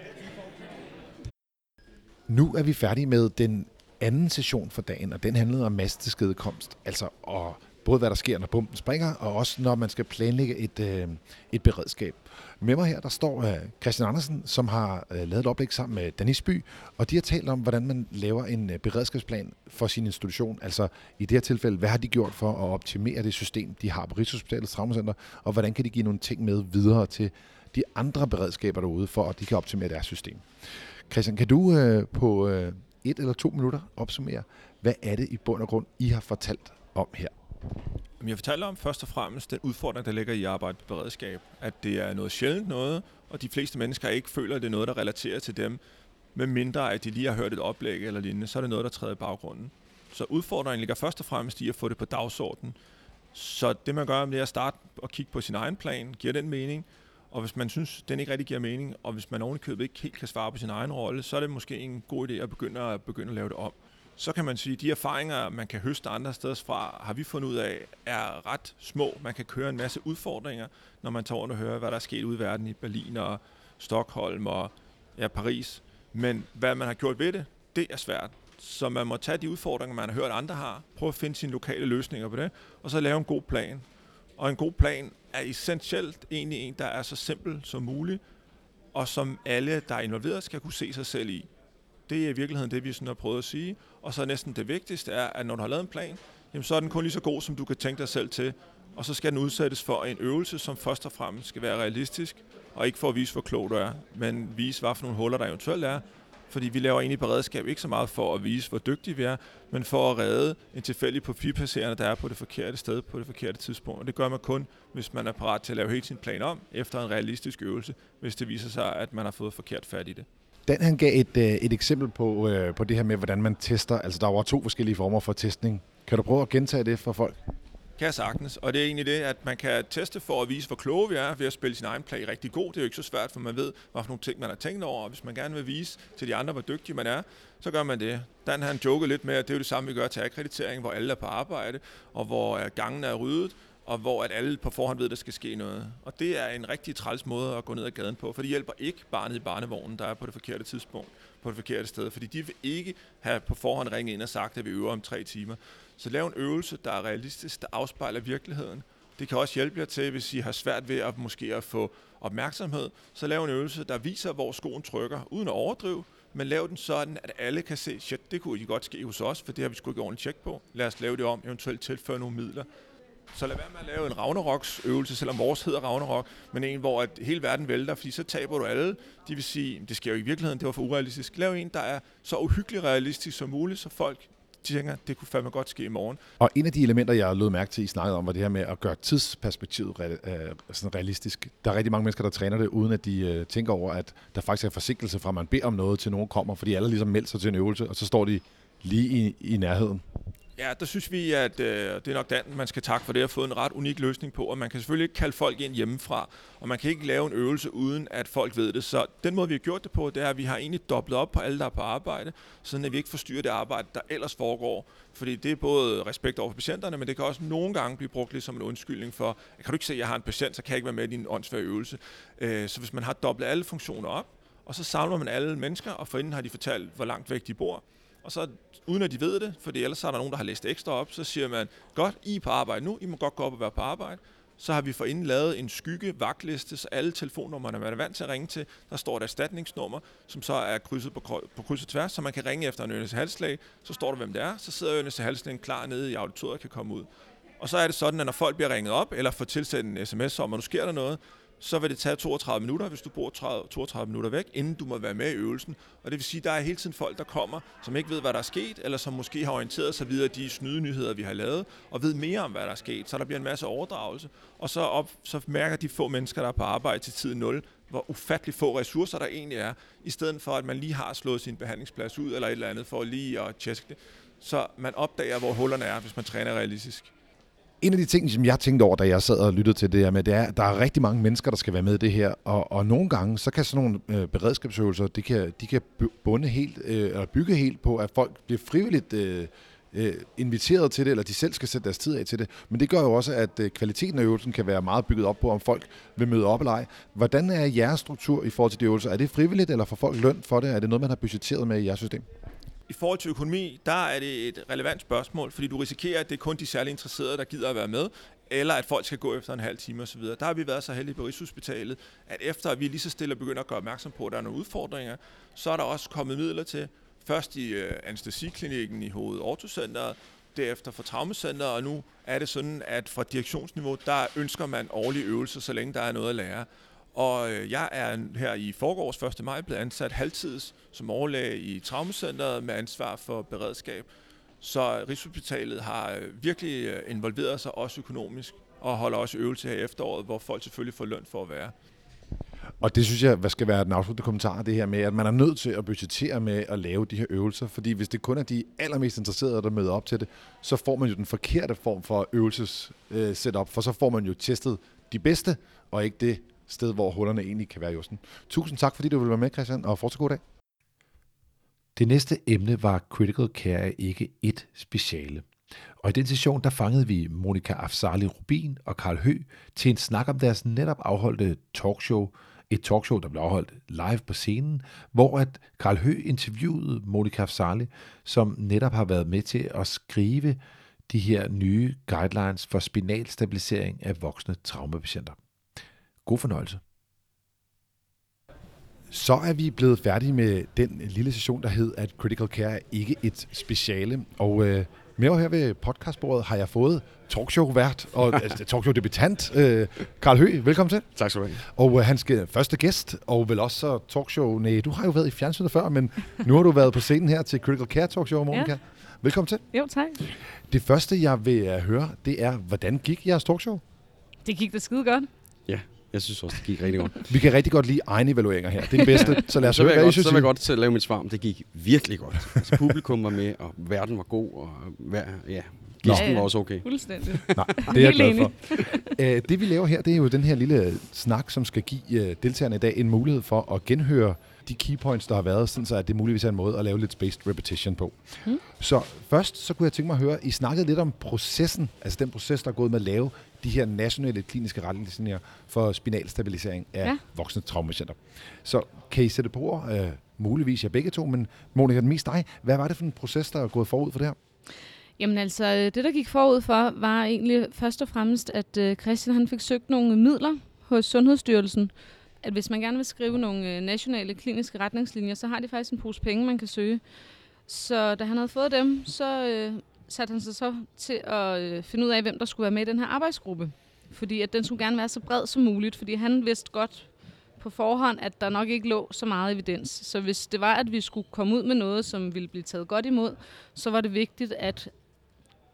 [2.27, 3.65] Nu er vi færdige med den
[4.01, 6.77] anden session for dagen, og den handlede om massetilskadekomst.
[6.85, 7.55] Altså og
[7.89, 11.07] både hvad der sker, når bomben springer, og også når man skal planlægge et, øh,
[11.51, 12.15] et beredskab.
[12.59, 15.95] Med mig her, der står øh, Christian Andersen, som har øh, lavet et oplæg sammen
[15.95, 16.63] med Danis By,
[16.97, 20.59] og de har talt om, hvordan man laver en øh, beredskabsplan for sin institution.
[20.61, 20.87] Altså
[21.19, 24.05] i det her tilfælde, hvad har de gjort for at optimere det system, de har
[24.05, 27.31] på Rigshospitalets Traumacenter, og hvordan kan de give nogle ting med videre til
[27.75, 30.37] de andre beredskaber derude, for at de kan optimere deres system.
[31.11, 32.73] Christian, kan du øh, på øh,
[33.03, 34.43] et eller to minutter opsummere,
[34.81, 37.27] hvad er det i bund og grund, I har fortalt om her?
[38.27, 41.39] Jeg fortalte om først og fremmest den udfordring, der ligger i arbejde med beredskab.
[41.61, 44.71] At det er noget sjældent noget, og de fleste mennesker ikke føler, at det er
[44.71, 45.79] noget, der relaterer til dem.
[46.35, 48.83] Med mindre at de lige har hørt et oplæg eller lignende, så er det noget,
[48.83, 49.71] der træder i baggrunden.
[50.13, 52.77] Så udfordringen ligger først og fremmest i at få det på dagsordenen.
[53.33, 56.13] Så det man gør, det er at starte og kigge på sin egen plan.
[56.13, 56.85] Giver den mening?
[57.31, 60.15] Og hvis man synes, den ikke rigtig giver mening, og hvis man ovenikøbet ikke helt
[60.15, 62.79] kan svare på sin egen rolle, så er det måske en god idé at begynde
[62.79, 63.73] at, begynde at lave det om
[64.19, 67.23] så kan man sige, at de erfaringer, man kan høste andre steder fra, har vi
[67.23, 69.17] fundet ud af, er ret små.
[69.21, 70.67] Man kan køre en masse udfordringer,
[71.01, 73.17] når man tager rundt og hører, hvad der er sket ude i verden i Berlin
[73.17, 73.39] og
[73.77, 74.71] Stockholm og
[75.17, 75.83] ja, Paris.
[76.13, 78.31] Men hvad man har gjort ved det, det er svært.
[78.57, 81.51] Så man må tage de udfordringer, man har hørt andre har, prøve at finde sine
[81.51, 82.51] lokale løsninger på det,
[82.83, 83.81] og så lave en god plan.
[84.37, 88.21] Og en god plan er essentielt egentlig en, der er så simpel som muligt,
[88.93, 91.45] og som alle, der er involveret, skal kunne se sig selv i.
[92.09, 93.75] Det er i virkeligheden det, vi sådan har prøvet at sige.
[94.01, 96.17] Og så næsten det vigtigste er, at når du har lavet en plan,
[96.53, 98.53] jamen så er den kun lige så god, som du kan tænke dig selv til.
[98.95, 102.35] Og så skal den udsættes for en øvelse, som først og fremmest skal være realistisk,
[102.75, 105.37] og ikke for at vise, hvor klog du er, men vise, hvad for nogle huller
[105.37, 105.99] der eventuelt er,
[106.49, 109.37] fordi vi laver egentlig beredskab ikke så meget for at vise, hvor dygtige vi er,
[109.71, 113.25] men for at redde en tilfældig papirpasserende, der er på det forkerte sted på det
[113.25, 113.99] forkerte tidspunkt.
[113.99, 116.41] Og det gør man kun, hvis man er parat til at lave hele sin plan
[116.41, 120.07] om, efter en realistisk øvelse, hvis det viser sig, at man har fået forkert fat
[120.07, 120.25] i det.
[120.69, 123.55] Dan han gav et, øh, et eksempel på, øh, på det her med, hvordan man
[123.55, 123.99] tester.
[123.99, 125.81] Altså, der var to forskellige former for testning.
[126.07, 127.35] Kan du prøve at gentage det for folk?
[127.99, 130.67] Kan jeg sagtens, og det er egentlig det, at man kan teste for at vise,
[130.67, 132.67] hvor kloge vi er ved at spille sin egen play rigtig god.
[132.67, 134.55] Det er jo ikke så svært, for man ved, hvad for nogle ting, man har
[134.55, 137.21] tænkt over, og hvis man gerne vil vise til de andre, hvor dygtig man er,
[137.59, 138.21] så gør man det.
[138.47, 140.81] Dan han joker lidt med, at det er jo det samme, vi gør til akkreditering,
[140.81, 141.79] hvor alle er på arbejde,
[142.13, 143.55] og hvor øh, gangen er ryddet,
[143.89, 145.93] og hvor at alle på forhånd ved, at der skal ske noget.
[146.03, 148.49] Og det er en rigtig træls måde at gå ned ad gaden på, for det
[148.49, 151.09] hjælper ikke barnet i barnevognen, der er på det forkerte tidspunkt,
[151.41, 154.57] på det forkerte sted, fordi de vil ikke have på forhånd ringet ind og sagt,
[154.57, 155.55] at vi øver om tre timer.
[155.97, 158.83] Så lav en øvelse, der er realistisk, der afspejler virkeligheden.
[159.19, 161.91] Det kan også hjælpe jer til, hvis I har svært ved at måske at få
[162.21, 166.67] opmærksomhed, så lav en øvelse, der viser, hvor skoen trykker, uden at overdrive, men lav
[166.67, 169.51] den sådan, at alle kan se, shit, det kunne I godt ske hos os, for
[169.51, 170.61] det har vi sgu ikke ordentligt tjek på.
[170.73, 172.63] Lad os lave det om, eventuelt tilføre nogle midler.
[173.35, 176.79] Så lad være med at lave en Ragnaroks øvelse, selvom vores hedder Ragnarok, men en,
[176.79, 178.95] hvor at hele verden vælter, fordi så taber du alle.
[179.27, 181.37] De vil sige, det sker jo i virkeligheden, det var for urealistisk.
[181.37, 184.19] Lav en, der er så uhyggeligt realistisk som muligt, så folk
[184.67, 186.17] de tænker, det kunne fandme godt ske i morgen.
[186.39, 188.49] Og en af de elementer, jeg lød mærke til, I snakkede om, var det her
[188.49, 191.47] med at gøre tidsperspektivet re- øh, sådan realistisk.
[191.65, 194.13] Der er rigtig mange mennesker, der træner det, uden at de øh, tænker over, at
[194.35, 196.89] der faktisk er forsinkelse fra, at man beder om noget, til nogen kommer, fordi alle
[196.89, 198.39] ligesom melder sig til en øvelse, og så står de
[198.81, 200.01] lige i, i nærheden.
[200.59, 203.23] Ja, der synes vi, at øh, det er nok den, man skal takke for det,
[203.23, 205.73] at få en ret unik løsning på, og man kan selvfølgelig ikke kalde folk ind
[205.73, 208.83] hjemmefra, og man kan ikke lave en øvelse, uden at folk ved det.
[208.83, 211.19] Så den måde, vi har gjort det på, det er, at vi har egentlig dobblet
[211.19, 212.31] op på alle, der er på arbejde,
[212.63, 214.89] så at vi ikke forstyrrer det arbejde, der ellers foregår.
[215.13, 218.09] Fordi det er både respekt over for patienterne, men det kan også nogle gange blive
[218.09, 220.55] brugt lidt som en undskyldning for, kan du ikke se, at jeg har en patient,
[220.55, 221.97] så kan jeg ikke være med i din åndsvær øvelse.
[222.39, 224.27] Øh, så hvis man har dobblet alle funktioner op,
[224.65, 227.53] og så samler man alle mennesker, og forinden har de fortalt, hvor langt væk de
[227.53, 227.83] bor,
[228.23, 228.47] og så
[228.87, 231.11] uden at de ved det, for ellers er der nogen, der har læst ekstra op,
[231.11, 233.59] så siger man, godt, I er på arbejde nu, I må godt gå op og
[233.59, 234.21] være på arbejde.
[234.57, 238.23] Så har vi forinden lavet en skygge vagtliste, så alle telefonnummerne, man er vant til
[238.23, 241.87] at ringe til, der står et erstatningsnummer, som så er krydset på, på kryds og
[241.87, 244.57] tværs, så man kan ringe efter en Ørnes Halslag, så står der, hvem det er,
[244.57, 247.03] så sidder Ørnes Halslag klar nede i auditoriet og kan komme ud.
[247.59, 250.05] Og så er det sådan, at når folk bliver ringet op, eller får tilsendt en
[250.05, 251.19] sms om, at nu sker der noget,
[251.59, 254.85] så vil det tage 32 minutter, hvis du bor 30, 32 minutter væk, inden du
[254.85, 255.75] må være med i øvelsen.
[256.03, 258.21] Og det vil sige, at der er hele tiden folk, der kommer, som ikke ved,
[258.21, 261.23] hvad der er sket, eller som måske har orienteret sig videre de snyde nyheder, vi
[261.23, 263.09] har lavet, og ved mere om, hvad der er sket.
[263.09, 264.29] Så der bliver en masse overdragelse.
[264.59, 267.63] Og så, op, så mærker de få mennesker, der er på arbejde til tid 0,
[267.89, 271.41] hvor ufattelig få ressourcer der egentlig er, i stedet for, at man lige har slået
[271.41, 273.97] sin behandlingsplads ud, eller et eller andet, for lige at tjekke det.
[274.39, 277.13] Så man opdager, hvor hullerne er, hvis man træner realistisk.
[277.81, 279.99] En af de ting, som jeg tænkte over, da jeg sad og lyttede til det
[279.99, 281.97] her med, det er, at der er rigtig mange mennesker, der skal være med i
[281.97, 285.67] det her, og, og nogle gange, så kan sådan nogle øh, beredskabsøvelser, de kan, de
[285.67, 285.81] kan
[286.23, 289.45] bunde helt, øh, eller bygge helt på, at folk bliver frivilligt øh,
[289.93, 292.49] øh, inviteret til det, eller de selv skal sætte deres tid af til det.
[292.69, 295.39] Men det gør jo også, at øh, kvaliteten af øvelsen kan være meget bygget op
[295.39, 296.85] på, om folk vil møde op eller ej.
[297.13, 299.09] Hvordan er jeres struktur i forhold til de øvelser?
[299.09, 300.69] Er det frivilligt, eller får folk løn for det?
[300.69, 302.23] Er det noget, man har budgetteret med i jeres system?
[302.89, 306.35] I forhold til økonomi, der er det et relevant spørgsmål, fordi du risikerer, at det
[306.35, 308.09] er kun de særligt interesserede, der gider at være med,
[308.49, 310.21] eller at folk skal gå efter en halv time osv.
[310.21, 311.97] Der har vi været så heldige på Rigshospitalet,
[312.27, 314.41] at efter at vi lige så stille begynder at gøre opmærksom på, at der er
[314.41, 315.15] nogle udfordringer,
[315.55, 316.87] så er der også kommet midler til,
[317.25, 319.39] først i øh, anestesiklinikken i Hoved
[320.57, 325.25] derefter for traumacenteret, og nu er det sådan, at fra direktionsniveau, der ønsker man årlige
[325.25, 326.65] øvelser, så længe der er noget at lære.
[327.13, 329.45] Og øh, jeg er her i forgårs 1.
[329.45, 334.05] maj blevet ansat halvtids som overlæge i Traumacenteret med ansvar for beredskab.
[334.59, 339.75] Så Rigshospitalet har øh, virkelig øh, involveret sig også økonomisk og holder også øvelse her
[339.75, 341.71] i efteråret, hvor folk selvfølgelig får løn for at være.
[342.81, 345.25] Og det synes jeg, hvad skal være den afsluttende kommentar, det her med, at man
[345.25, 348.37] er nødt til at budgettere med at lave de her øvelser, fordi hvis det kun
[348.37, 350.27] er de allermest interesserede, der møder op til det,
[350.61, 352.91] så får man jo den forkerte form for øvelses
[353.33, 354.77] setup, for så får man jo testet
[355.11, 355.57] de bedste,
[355.91, 356.39] og ikke det,
[356.69, 358.19] sted, hvor hullerne egentlig kan være i osten.
[358.49, 360.39] Tusind tak, fordi du ville være med, Christian, og fortsat god dag.
[361.97, 365.41] Det næste emne var Critical Care ikke et speciale.
[366.03, 369.37] Og i den session, der fangede vi Monika Afsali Rubin og Karl Hø
[369.75, 372.29] til en snak om deres netop afholdte talkshow,
[372.69, 377.85] et talkshow, der blev afholdt live på scenen, hvor at Karl Hø interviewede Monika Afsali,
[378.23, 380.55] som netop har været med til at skrive
[381.11, 385.33] de her nye guidelines for spinal stabilisering af voksne traumapatienter.
[386.29, 386.79] God fornøjelse.
[389.09, 392.79] Så er vi blevet færdige med den lille session, der hed, at Critical Care er
[392.91, 394.25] ikke et speciale.
[394.39, 394.85] Og øh,
[395.17, 399.87] med her ved podcastbordet har jeg fået talkshow-vært og altså, talkshow-debutant, øh,
[400.21, 400.65] Karl Høgh.
[400.65, 401.01] Velkommen til.
[401.15, 401.57] Tak skal du have.
[401.75, 404.59] Og øh, hans første gæst, og vel også så talkshow.
[404.59, 406.11] Nej, du har jo været i fjernsynet før, men
[406.45, 408.71] nu har du været på scenen her til Critical Care Talkshow, Monika.
[408.71, 408.77] Ja.
[409.21, 409.59] Velkommen til.
[409.73, 410.07] Jo, tak.
[410.73, 413.79] Det første, jeg vil uh, høre, det er, hvordan gik jeres talkshow?
[414.45, 415.23] Det gik da skide godt.
[415.67, 415.79] Ja,
[416.13, 417.33] jeg synes også, det gik rigtig godt.
[417.33, 418.81] Vi kan rigtig godt lide egne evalueringer her.
[418.81, 420.25] Det er det bedste, så lad os så høre, hvad I I synes.
[420.25, 422.35] Så vil jeg godt til at lave mit svar, det gik virkelig godt.
[422.55, 424.69] Altså, publikum var med, og verden var god, og
[424.99, 425.61] hver, ja,
[426.03, 426.35] gæsten Ja, ja.
[426.35, 426.81] var også okay.
[426.81, 427.39] Fuldstændig.
[427.57, 428.51] Nej, det er jeg glad for.
[429.19, 432.01] Æ, det vi laver her, det er jo den her lille snak, som skal give
[432.29, 434.33] øh, deltagerne i dag en mulighed for at genhøre
[434.69, 436.99] de keypoints, der har været, sådan så at det muligvis er en måde at lave
[436.99, 438.13] lidt spaced repetition på.
[438.45, 438.59] Mm.
[438.79, 442.17] Så først, så kunne jeg tænke mig at høre, I snakkede lidt om processen, altså
[442.19, 443.29] den proces, der er gået med at lave
[443.63, 447.17] de her nationale kliniske retningslinjer for spinalstabilisering af ja.
[447.35, 448.13] Voksne traumapatienter.
[448.63, 452.45] Så kan I sætte på ord, øh, muligvis jer begge to, men Monika, mest dig,
[452.61, 454.33] hvad var det for en proces, der er gået forud for det her?
[455.19, 458.95] Jamen altså, øh, det der gik forud for, var egentlig først og fremmest, at øh,
[458.95, 461.91] Christian han fik søgt nogle midler hos Sundhedsstyrelsen.
[462.43, 465.91] At hvis man gerne vil skrive nogle øh, nationale kliniske retningslinjer, så har de faktisk
[465.91, 466.99] en pose penge, man kan søge.
[467.67, 469.73] Så da han havde fået dem, så øh,
[470.09, 472.81] satte han sig så til at øh, finde ud af, hvem der skulle være med
[472.81, 473.71] i den her arbejdsgruppe.
[474.11, 477.09] Fordi at den skulle gerne være så bred som muligt, fordi han vidste godt
[477.59, 479.89] på forhånd, at der nok ikke lå så meget evidens.
[479.89, 482.87] Så hvis det var, at vi skulle komme ud med noget, som ville blive taget
[482.87, 483.35] godt imod,
[483.73, 484.89] så var det vigtigt, at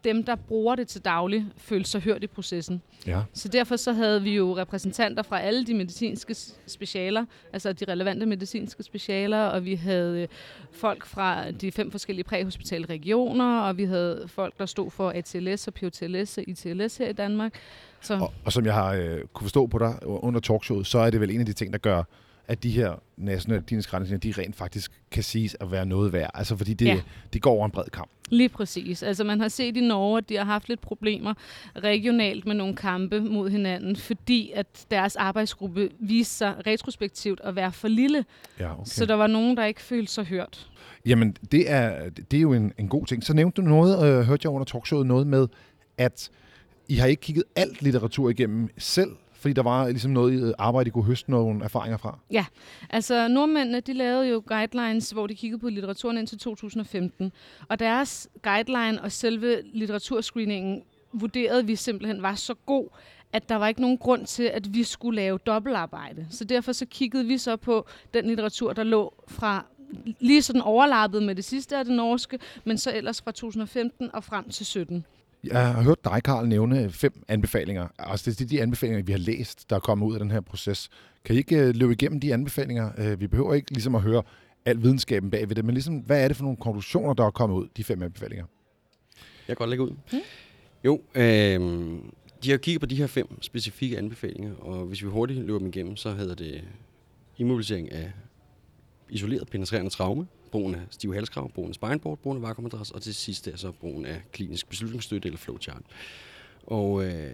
[0.06, 2.82] dem, der bruger det til daglig, følte sig hørt i processen.
[3.06, 3.22] Ja.
[3.32, 6.34] Så derfor så havde vi jo repræsentanter fra alle de medicinske
[6.66, 10.28] specialer, altså de relevante medicinske specialer, og vi havde øh,
[10.72, 15.68] folk fra de fem forskellige præhospitale regioner, og vi havde folk, der stod for ATLS
[15.68, 17.54] og POTLS og ITLS her i Danmark.
[18.00, 21.10] Så Og, og som jeg har øh, kunne forstå på dig under talkshowet, så er
[21.10, 22.02] det vel en af de ting, der gør,
[22.48, 26.30] at de her nationale kliniske retningslinjer, de rent faktisk kan siges at være noget værd.
[26.34, 26.94] Altså fordi det, ja.
[26.94, 27.00] Ja.
[27.32, 28.10] de går over en bred kamp.
[28.28, 29.02] Lige præcis.
[29.02, 31.34] Altså man har set i Norge, at de har haft lidt problemer
[31.76, 37.72] regionalt med nogle kampe mod hinanden, fordi at deres arbejdsgruppe viste sig retrospektivt at være
[37.72, 38.24] for lille.
[38.60, 38.82] Ja, okay.
[38.84, 40.70] Så der var nogen, der ikke følte sig hørt.
[41.06, 43.24] Jamen, det er, det er jo en, en god ting.
[43.24, 45.48] Så nævnte du noget, øh, hørte jeg under talkshowet, noget med,
[45.98, 46.30] at
[46.88, 50.88] I har ikke kigget alt litteratur igennem selv, fordi der var ligesom noget øh, arbejde,
[50.88, 52.18] I kunne høste nogle erfaringer fra.
[52.30, 52.44] Ja,
[52.90, 57.32] Altså nordmændene, de lavede jo guidelines, hvor de kiggede på litteraturen indtil 2015.
[57.68, 62.88] Og deres guideline og selve litteraturscreeningen vurderede vi simpelthen var så god,
[63.32, 66.26] at der var ikke nogen grund til, at vi skulle lave dobbeltarbejde.
[66.30, 69.64] Så derfor så kiggede vi så på den litteratur, der lå fra
[70.20, 74.24] lige sådan overlappet med det sidste af det norske, men så ellers fra 2015 og
[74.24, 75.04] frem til 17.
[75.50, 77.88] Jeg har hørt dig, Karl, nævne fem anbefalinger.
[77.98, 80.40] Altså, det er de anbefalinger, vi har læst, der er kommet ud af den her
[80.40, 80.88] proces.
[81.24, 82.90] Kan I ikke øh, løbe igennem de anbefalinger?
[82.98, 84.22] Øh, Vi behøver ikke ligesom at høre
[84.64, 87.56] al videnskaben bagved det, men ligesom, hvad er det for nogle konklusioner, der er kommet
[87.56, 88.44] ud, de fem anbefalinger?
[89.48, 89.90] Jeg kan godt lægge ud.
[89.90, 90.18] Mm.
[90.84, 91.60] Jo, øh,
[92.44, 95.68] de har kigget på de her fem specifikke anbefalinger, og hvis vi hurtigt løber dem
[95.68, 96.64] igennem, så hedder det
[97.38, 98.12] immobilisering af
[99.08, 103.14] isoleret penetrerende traume, brugen af stiv halskrav, brugen af spineboard, brugen af vakuumadras, og til
[103.14, 105.82] sidst er så brugen af klinisk beslutningsstøtte eller flowchart.
[106.66, 107.30] Og øh,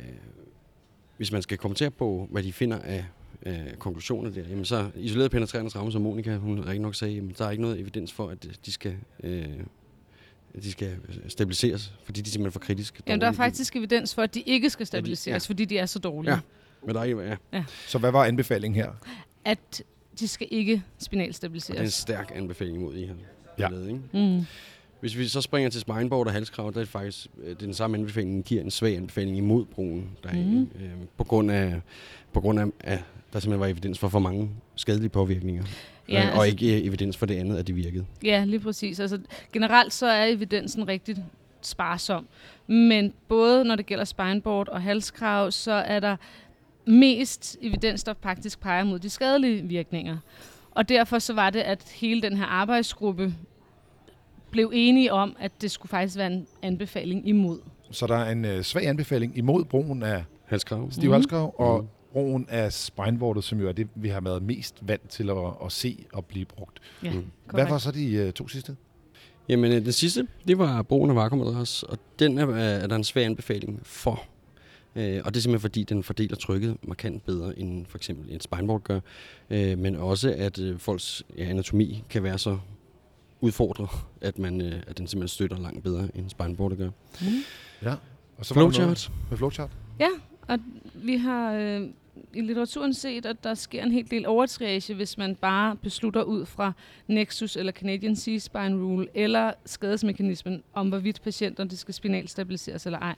[1.17, 3.05] hvis man skal kommentere på, hvad de finder af
[3.47, 7.35] øh, konklusioner der, jamen så isoleret penetrerende traume, som Monika hun rigtig nok sagde, jamen,
[7.39, 9.45] der er ikke noget evidens for, at de skal, øh,
[10.55, 10.97] at de skal
[11.29, 13.01] stabiliseres, fordi de er simpelthen for kritisk.
[13.07, 15.51] Jamen, der er faktisk evidens for, at de ikke skal stabiliseres, ja.
[15.51, 16.33] fordi de er så dårlige.
[16.33, 16.41] Ja.
[16.87, 18.93] Men der er ikke, ja, Så hvad var anbefalingen her?
[19.45, 19.83] At
[20.21, 21.93] de skal ikke og det er en spinalstabiliseres.
[21.95, 23.15] stærk anbefaling mod I har
[23.59, 23.69] Ja.
[23.69, 24.01] lavet, ikke?
[24.13, 24.47] Mm.
[25.01, 27.57] Hvis vi så springer til spineboard og halskrav, der er det faktisk øh, det er
[27.59, 30.45] den samme anbefaling, den giver en svag anbefaling imod brugen derinde.
[30.61, 30.71] Mhm.
[30.75, 30.85] Mm.
[30.85, 31.81] Øh, på grund af,
[32.33, 32.99] på grund af at
[33.33, 35.65] der simpelthen var evidens for for mange skadelige påvirkninger.
[36.09, 38.07] Ja, øh, og altså- ikke øh, evidens for det andet, at de virkede.
[38.25, 39.01] Ja, lige præcis.
[39.01, 39.19] Altså,
[39.53, 41.25] generelt så er evidensen rigtig
[41.63, 42.27] sparsom.
[42.67, 46.17] Men både når det gælder spineboard og halskrav, så er der
[46.87, 50.17] mest evidens, der faktisk peger mod de skadelige virkninger.
[50.71, 53.35] Og derfor så var det, at hele den her arbejdsgruppe
[54.51, 57.61] blev enige om, at det skulle faktisk være en anbefaling imod.
[57.91, 60.91] Så der er en øh, svag anbefaling imod brugen af Halskrav.
[60.91, 61.13] stiv Mhm.
[61.13, 61.89] halskrav og Mhm.
[62.13, 65.73] brugen af spineboardet, som jo er det, vi har været mest vant til at, at
[65.73, 66.81] se og blive brugt.
[67.05, 67.25] Ja, Mm.
[67.55, 68.77] Hvad var så de øh, to sidste?
[69.49, 73.05] Jamen, øh, den sidste, det var brugen af vakuumadras, og den er, er der en
[73.05, 74.23] svær anbefaling for.
[74.97, 78.41] Øh, og det er simpelthen fordi, den fordeler trykket markant bedre, end for eksempel en
[78.41, 79.01] spineboard gør.
[79.51, 82.59] Øh, men også, at øh, folks ja, anatomi kan være så
[83.41, 83.89] udfordret,
[84.21, 86.91] at, man, øh, at den simpelthen støtter langt bedre, end spineboard gør.
[87.21, 87.27] Mm.
[87.83, 87.95] Ja.
[88.39, 89.13] Og så Flowchart.
[89.31, 89.71] med flowchart.
[90.01, 90.09] Ja,
[90.49, 90.59] og
[90.95, 91.89] vi har øh,
[92.35, 96.47] i litteraturen set, at der sker en hel del overtriage, hvis man bare beslutter ud
[96.47, 96.73] fra
[97.07, 103.15] Nexus eller Canadian C-spine rule eller skadesmekanismen om, hvorvidt patienterne de skal spinalstabiliseres eller ej.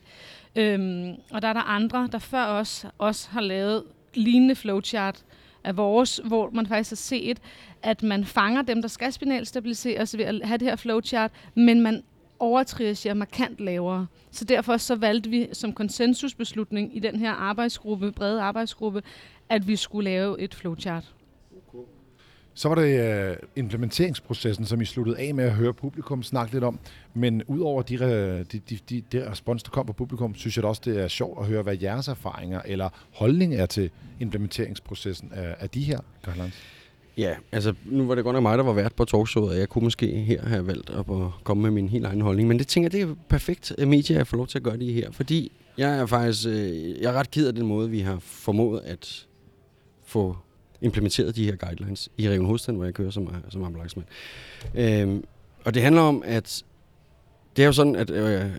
[0.56, 3.84] Øhm, og der er der andre, der før os også har lavet
[4.14, 5.24] lignende flowchart
[5.64, 7.38] af vores, hvor man faktisk har set,
[7.82, 12.02] at man fanger dem, der skal spinalstabiliseres ved at have det her flowchart, men man
[12.44, 14.06] overtriagerer markant lavere.
[14.30, 19.02] Så derfor så valgte vi som konsensusbeslutning i den her arbejdsgruppe, brede arbejdsgruppe,
[19.48, 21.14] at vi skulle lave et flowchart.
[22.56, 26.64] Så var det øh, implementeringsprocessen, som I sluttede af med at høre publikum snakke lidt
[26.64, 26.78] om.
[27.14, 30.62] Men udover de, øh, de, de, de, de respons, der kom fra publikum, synes jeg
[30.62, 33.90] da også, det er sjovt at høre, hvad jeres erfaringer eller holdning er til
[34.20, 36.62] implementeringsprocessen af, af de her guidelines.
[37.16, 39.68] Ja, altså nu var det godt nok mig, der var vært på talkshowet, og jeg
[39.68, 41.04] kunne måske her have valgt at
[41.44, 42.48] komme med min helt egen holdning.
[42.48, 44.94] Men det tænker jeg, det er perfekt medie at få lov til at gøre det
[44.94, 48.18] her, fordi jeg er faktisk øh, jeg er ret ked af den måde, vi har
[48.18, 49.26] formået at
[50.04, 50.36] få
[50.80, 54.06] implementeret de her guidelines i Region Hovedstaden, hvor jeg kører som, øh, som ambulancemand.
[54.74, 55.24] Øhm,
[55.64, 56.64] og det handler om, at
[57.56, 58.50] det er jo sådan, at øh,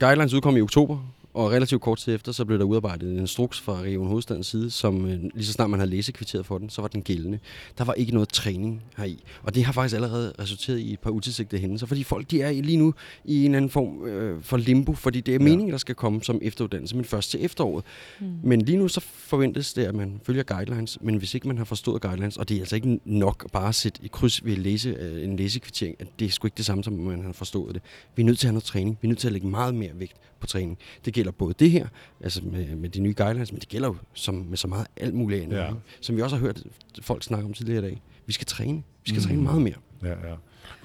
[0.00, 3.60] guidelines udkom i oktober, og relativt kort tid efter, så blev der udarbejdet en instruks
[3.60, 6.80] fra Region Hovedstadens side, som øh, lige så snart man havde læsekvitteret for den, så
[6.80, 7.38] var den gældende.
[7.78, 9.22] Der var ikke noget træning heri.
[9.42, 12.52] Og det har faktisk allerede resulteret i et par utilsigtede hændelser, fordi folk de er
[12.52, 15.44] lige nu i en eller anden form øh, for limbo, fordi det er Ja.
[15.44, 17.84] meningen, der skal komme som efteruddannelse, men først til efteråret.
[18.20, 18.26] Mm.
[18.42, 21.64] Men lige nu så forventes det, at man følger guidelines, men hvis ikke man har
[21.64, 24.88] forstået guidelines, og det er altså ikke nok bare at sætte et kryds ved læse,
[25.00, 27.82] øh, en læsekvittering, at det er sgu ikke det samme, som man har forstået det.
[28.16, 28.98] Vi er nødt til at have noget træning.
[29.02, 30.78] Vi er nødt til at lægge meget mere vægt på træning.
[31.04, 31.86] Det gælder både det her,
[32.20, 35.14] altså med, med de nye guidelines, men det gælder jo som, med så meget alt
[35.14, 35.70] muligt andet, Ja.
[36.00, 36.62] som vi også har hørt
[37.02, 38.02] folk snakke om tidligere i dag.
[38.26, 38.82] Vi skal træne.
[39.04, 39.26] Vi skal Mm.
[39.26, 39.74] træne meget mere.
[40.02, 40.34] Ja, ja.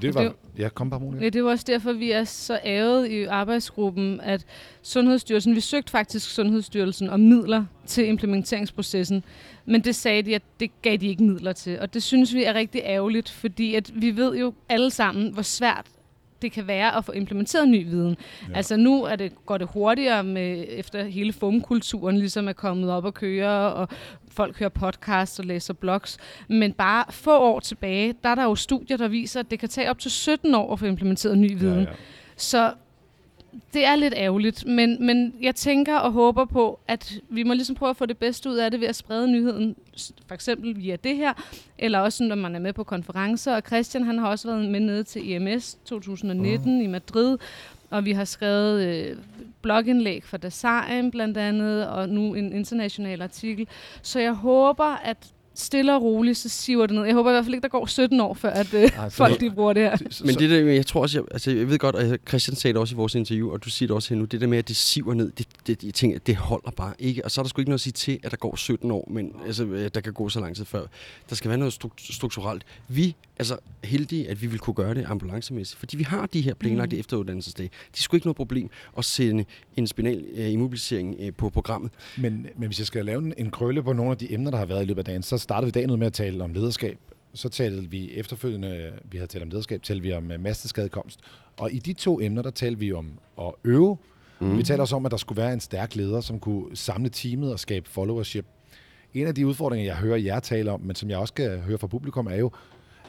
[0.02, 1.24] Det var, er ja, kom bare, Monika.
[1.24, 4.46] Ja, det var også derfor, vi er så ævet i arbejdsgruppen, at
[4.82, 9.24] Sundhedsstyrelsen, vi søgte faktisk Sundhedsstyrelsen om midler til implementeringsprocessen,
[9.66, 11.80] men det sagde de, at det gav de ikke midler til.
[11.80, 15.42] Og det synes vi er rigtig ærgerligt, fordi at vi ved jo alle sammen, hvor
[15.42, 15.86] svært
[16.42, 18.18] det kan være at få implementeret ny viden.
[18.50, 18.58] Ja.
[18.58, 23.06] Altså nu er det, går det hurtigere med, efter hele FOM-kulturen ligesom er kommet op
[23.06, 23.88] og køre, og
[24.32, 26.18] folk hører podcasts og læser blogs.
[26.48, 29.70] Men bare få år tilbage, der er der jo studier, der viser, at det kan
[29.70, 31.84] tage op til 17 år at få implementeret ny viden.
[31.84, 31.96] Ja, ja.
[32.38, 32.74] Så
[33.74, 37.76] det er lidt ærgerligt, men, men jeg tænker og håber på, at vi må ligesom
[37.76, 39.76] prøve at få det bedste ud af det ved at sprede nyheden,
[40.28, 41.34] for eksempel via det her,
[41.78, 43.56] eller også når man er med på konferencer.
[43.56, 46.82] Og Christian han har også været med nede til EMS 2019 mm.
[46.82, 47.38] i Madrid,
[47.90, 49.18] og vi har skrevet øh,
[49.62, 53.68] blogindlæg for Design blandt andet, og nu en international artikel.
[54.02, 55.18] Så jeg håber, at
[55.60, 57.06] stille og roligt, så siver det ned.
[57.06, 59.40] Jeg håber i hvert fald ikke, der går 17 år, før at, øh, Ej, folk
[59.40, 59.98] de bruger det her.
[60.26, 62.82] Men det der, jeg tror også, jeg, altså jeg ved godt, og Christian sagde det
[62.82, 64.68] også i vores interview, og du siger det også her nu, det der med, at
[64.68, 67.26] det siver ned, det, det, jeg tænker, det holder bare ikke.
[67.26, 69.08] Og så er der sgu ikke noget at sige til, at der går 17 år,
[69.12, 70.86] men altså, øh, der kan gå så lang tid før.
[71.30, 72.64] Der skal være noget struk- strukturelt.
[72.88, 76.42] Vi er så heldige, at vi vil kunne gøre det ambulancemæssigt, fordi vi har de
[76.42, 77.00] her planlagte mm.
[77.00, 77.70] efteruddannelsesdage.
[77.92, 79.46] Det er sgu ikke noget problem at sende
[79.78, 81.92] en spinal øh, immobilisering øh, på programmet.
[82.18, 84.58] Men, men hvis jeg skal lave en, en krølle på nogle af de emner, der
[84.58, 86.54] har været i løbet af dagen, så startede vi dagen ud med at tale om
[86.54, 86.98] lederskab.
[87.34, 91.20] Så talte vi efterfølgende, vi havde talt om lederskab, talte vi om uh, masteskadekomst.
[91.58, 93.12] Og i de to emner, der talte vi om
[93.42, 93.98] at øve.
[94.40, 94.58] Mm.
[94.58, 97.52] Vi talte også om, at der skulle være en stærk leder, som kunne samle teamet
[97.52, 98.46] og skabe followership.
[99.14, 101.78] En af de udfordringer, jeg hører jer tale om, men som jeg også skal høre
[101.78, 102.52] fra publikum, er jo,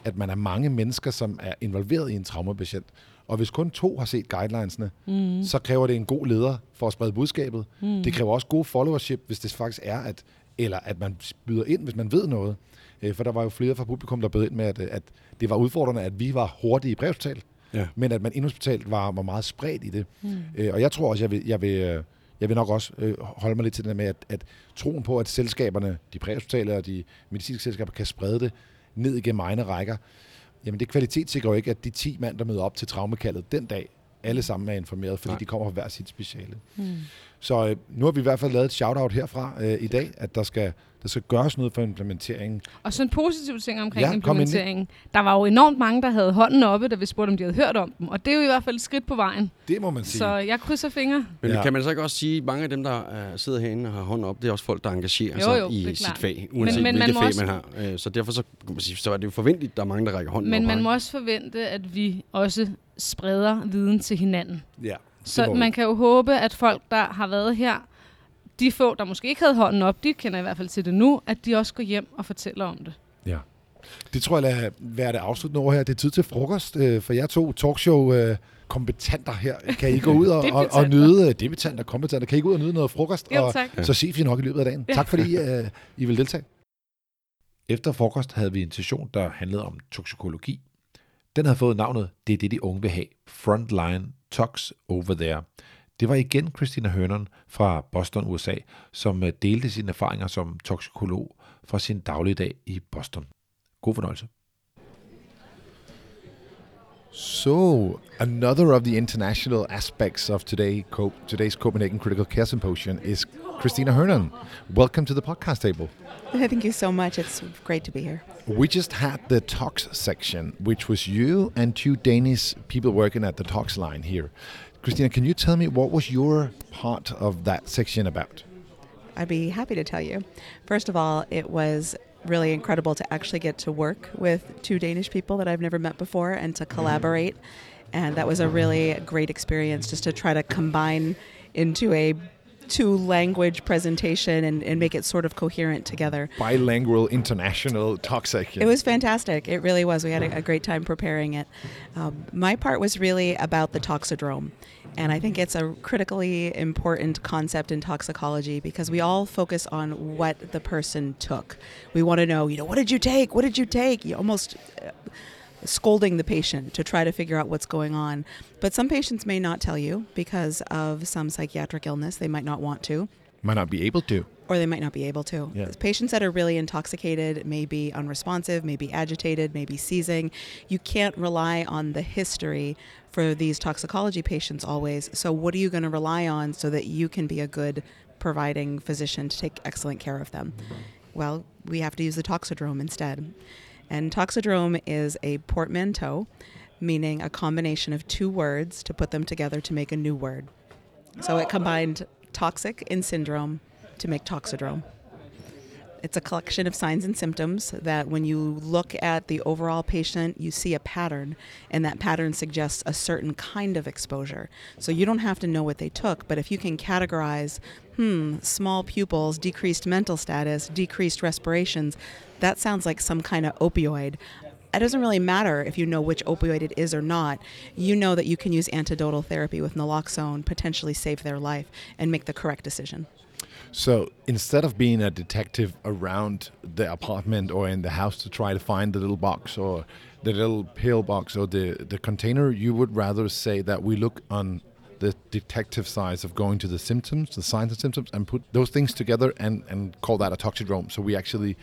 [0.05, 2.85] at man er mange mennesker, som er involveret i en traumapatient.
[3.27, 5.43] Og hvis kun to har set guidelinesene, mm.
[5.43, 7.65] så kræver det en god leder for at sprede budskabet.
[7.81, 8.03] Mm.
[8.03, 10.23] Det kræver også god followership, hvis det faktisk er, at,
[10.57, 12.55] eller at man byder ind, hvis man ved noget.
[13.01, 15.03] Øh, For der var jo flere fra publikum, der bød ind med, at, at
[15.41, 17.41] det var udfordrende, at vi var hurtige i brevstal,
[17.73, 17.87] Ja.
[17.95, 20.05] men at man indhospitalt var, var meget spredt i det.
[20.21, 20.37] Mm.
[20.73, 22.03] Og jeg tror også, jeg vil, jeg vil, øh,
[22.41, 24.41] jeg vil nok også øh, holde mig lidt til det med, at, at
[24.75, 28.51] troen på, at selskaberne, de præhospitale og de medicinske selskaber, kan sprede det
[28.95, 29.97] ned igennem egne rækker,
[30.65, 33.65] jamen det kvalitetssikrer jo ikke, at de 10 mand, der møder op til traumekaldet den
[33.65, 33.89] dag,
[34.23, 35.39] alle sammen er informeret, fordi Nej.
[35.39, 36.55] de kommer fra hver sit speciale.
[36.75, 36.95] Mm.
[37.39, 40.11] Så øh, nu har vi i hvert fald lavet et shout-out herfra øh, i dag,
[40.17, 42.61] at der skal, der skal gøres noget for implementeringen.
[42.83, 44.87] Og så en positiv ting omkring Ja, implementeringen.
[45.13, 47.55] Der var jo enormt mange, der havde hånden oppe, da vi spurgte, om de havde
[47.55, 48.07] hørt om dem.
[48.07, 49.51] Og det er jo i hvert fald et skridt på vejen.
[49.67, 50.19] Det må man sige.
[50.19, 51.25] Så jeg krydser fingre.
[51.41, 51.63] Men Ja.
[51.63, 53.93] kan man så ikke også sige, at mange af dem, der uh, sidder herinde og
[53.95, 56.47] har hånden op, det er også folk, der engagerer Jo, sig jo, i sit fag,
[56.51, 57.91] uanset men man hvilket fag også- man har.
[57.91, 59.87] Uh, så derfor så, kan man sige, så er det jo forventeligt, at der er
[59.87, 60.67] mange, der rækker hånden Men op.
[60.67, 64.63] man her, må også forvente, at vi også spreder viden til hinanden.
[64.83, 67.73] Ja, Så man kan jo håbe, at folk, der har været her,
[68.61, 70.93] de få, der måske ikke havde hånden op, de kender i hvert fald til det
[70.93, 72.93] nu, at de også går hjem og fortæller om det.
[73.25, 73.37] Ja.
[74.13, 75.83] Det tror jeg lader være det afsluttende ord her.
[75.83, 78.37] Det er tid til frokost øh, for jer to talkshow øh,
[78.67, 79.55] kompetenter her.
[79.79, 82.53] Kan I gå ud og, og, og nyde, øh, debutanter, kompetenter, kan I gå ud
[82.53, 83.27] og nyde noget frokost?
[83.35, 83.69] Jo, og tak.
[83.81, 84.85] så ses vi nok i løbet af dagen.
[84.89, 84.93] Ja.
[84.93, 86.43] Tak fordi øh, I vil deltage.
[87.69, 90.59] Efter frokost havde vi en session, der handlede om toksikologi.
[91.35, 93.05] Den havde fået navnet Det er det, de unge vil have.
[93.27, 95.43] Frontline Tox Over There.
[96.01, 98.53] Det var igen Christina Hernon fra Boston, USA,
[98.91, 101.35] som øh, delte sine erfaringer som toksikolog
[101.65, 103.25] fra sin dagligdag i Boston.
[103.81, 104.27] God fornøjelse.
[107.11, 113.25] So, another of the international aspects of today, Co- today's Copenhagen Critical Care Symposium is
[113.59, 114.31] Christina Hernan.
[114.75, 115.89] Welcome to the podcast table.
[116.31, 117.19] Thank you so much.
[117.19, 118.23] It's great to be here.
[118.47, 123.35] We just had the talks section, which was you and two Danish people working at
[123.35, 124.31] the talks line here.
[124.81, 128.43] Christina, can you tell me what was your part of that section about?
[129.15, 130.23] I'd be happy to tell you.
[130.65, 135.09] First of all, it was really incredible to actually get to work with two Danish
[135.09, 136.75] people that I've never met before and to mm-hmm.
[136.75, 137.35] collaborate.
[137.93, 141.15] And that was a really great experience just to try to combine
[141.53, 142.13] into a
[142.71, 146.29] two language presentation and, and make it sort of coherent together.
[146.39, 148.61] Bilingual international talk section.
[148.61, 149.47] It was fantastic.
[149.47, 150.03] It really was.
[150.03, 151.47] We had a, a great time preparing it.
[151.95, 154.51] Um, my part was really about the toxidrome.
[154.97, 160.17] And I think it's a critically important concept in toxicology because we all focus on
[160.17, 161.57] what the person took.
[161.93, 163.33] We want to know, you know, what did you take?
[163.35, 164.03] What did you take?
[164.03, 164.91] You almost uh,
[165.65, 168.25] scolding the patient to try to figure out what's going on.
[168.59, 172.15] But some patients may not tell you because of some psychiatric illness.
[172.17, 173.07] They might not want to
[173.43, 174.25] Might not be able to.
[174.49, 175.51] or they might not be able to.
[175.55, 175.69] Yeah.
[175.79, 180.29] Patients that are really intoxicated may be unresponsive, may be agitated, may be seizing.
[180.67, 182.75] You can't rely on the history
[183.11, 185.09] for these toxicology patients always.
[185.13, 187.83] So, what are you going to rely on so that you can be a good
[188.19, 190.53] providing physician to take excellent care of them?
[191.13, 193.33] Well, we have to use the toxidrome instead.
[193.91, 196.25] And toxidrome is a portmanteau,
[196.79, 200.47] meaning a combination of two words to put them together to make a new word.
[201.19, 203.59] So it combined toxic and syndrome
[203.97, 204.83] to make toxidrome.
[206.03, 210.41] It's a collection of signs and symptoms that when you look at the overall patient,
[210.41, 211.35] you see a pattern,
[211.69, 214.49] and that pattern suggests a certain kind of exposure.
[214.79, 217.59] So you don't have to know what they took, but if you can categorize,
[217.97, 221.97] hmm, small pupils, decreased mental status, decreased respirations,
[222.39, 224.15] that sounds like some kind of opioid.
[224.73, 227.39] It doesn't really matter if you know which opioid it is or not.
[227.75, 231.67] You know that you can use antidotal therapy with naloxone, potentially save their life,
[231.99, 233.05] and make the correct decision.
[233.71, 238.53] So instead of being a detective around the apartment or in the house to try
[238.53, 239.85] to find the little box or
[240.23, 244.21] the little pill box or the, the container, you would rather say that we look
[244.29, 244.61] on
[244.99, 248.69] the detective side of going to the symptoms, the signs and symptoms, and put those
[248.69, 250.91] things together and, and call that a toxidrome.
[250.91, 251.57] So we actually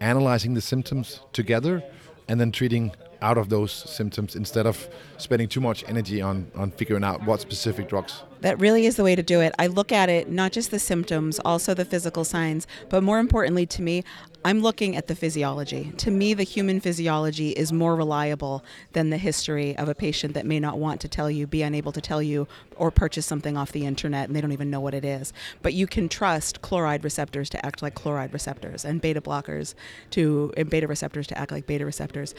[0.00, 1.82] analyzing the symptoms together
[2.28, 6.70] and then treating out of those symptoms instead of spending too much energy on, on
[6.70, 9.54] figuring out what specific drugs That really is the way to do it.
[9.58, 13.64] I look at it not just the symptoms, also the physical signs, but more importantly
[13.66, 14.04] to me,
[14.46, 15.92] I'm looking at the physiology.
[15.96, 20.44] To me, the human physiology is more reliable than the history of a patient that
[20.44, 23.72] may not want to tell you, be unable to tell you, or purchase something off
[23.72, 25.32] the internet and they don't even know what it is.
[25.62, 29.74] But you can trust chloride receptors to act like chloride receptors and beta blockers
[30.10, 32.34] to and beta receptors to act like beta receptors.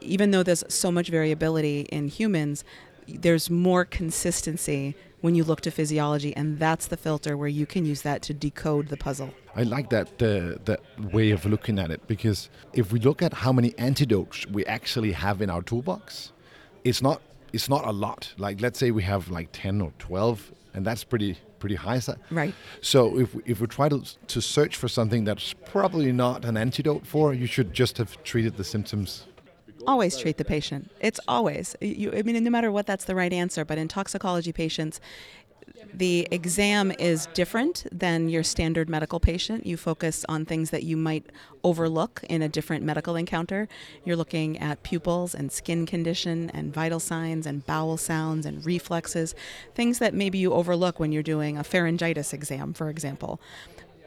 [0.00, 2.64] Even though there's so much variability in humans,
[3.06, 7.84] there's more consistency when you look to physiology, and that's the filter where you can
[7.84, 9.30] use that to decode the puzzle.
[9.54, 10.80] I like that uh, that
[11.12, 15.12] way of looking at it because if we look at how many antidotes we actually
[15.12, 16.32] have in our toolbox,
[16.84, 18.34] it's not it's not a lot.
[18.36, 22.00] Like let's say we have like ten or twelve, and that's pretty pretty high.
[22.30, 22.54] Right.
[22.80, 27.06] So if if we try to to search for something that's probably not an antidote
[27.06, 29.26] for, you should just have treated the symptoms.
[29.86, 30.90] Always treat the patient.
[31.00, 31.76] It's always.
[31.80, 33.64] You, I mean, no matter what, that's the right answer.
[33.64, 35.00] But in toxicology patients,
[35.94, 39.66] The exam is different than your standard medical patient.
[39.66, 41.26] You focus on things that you might
[41.64, 43.68] overlook in a different medical encounter.
[44.04, 49.34] You're looking at pupils and skin condition and vital signs and bowel sounds and reflexes,
[49.74, 53.40] things that maybe you overlook when you're doing a pharyngitis exam, for example.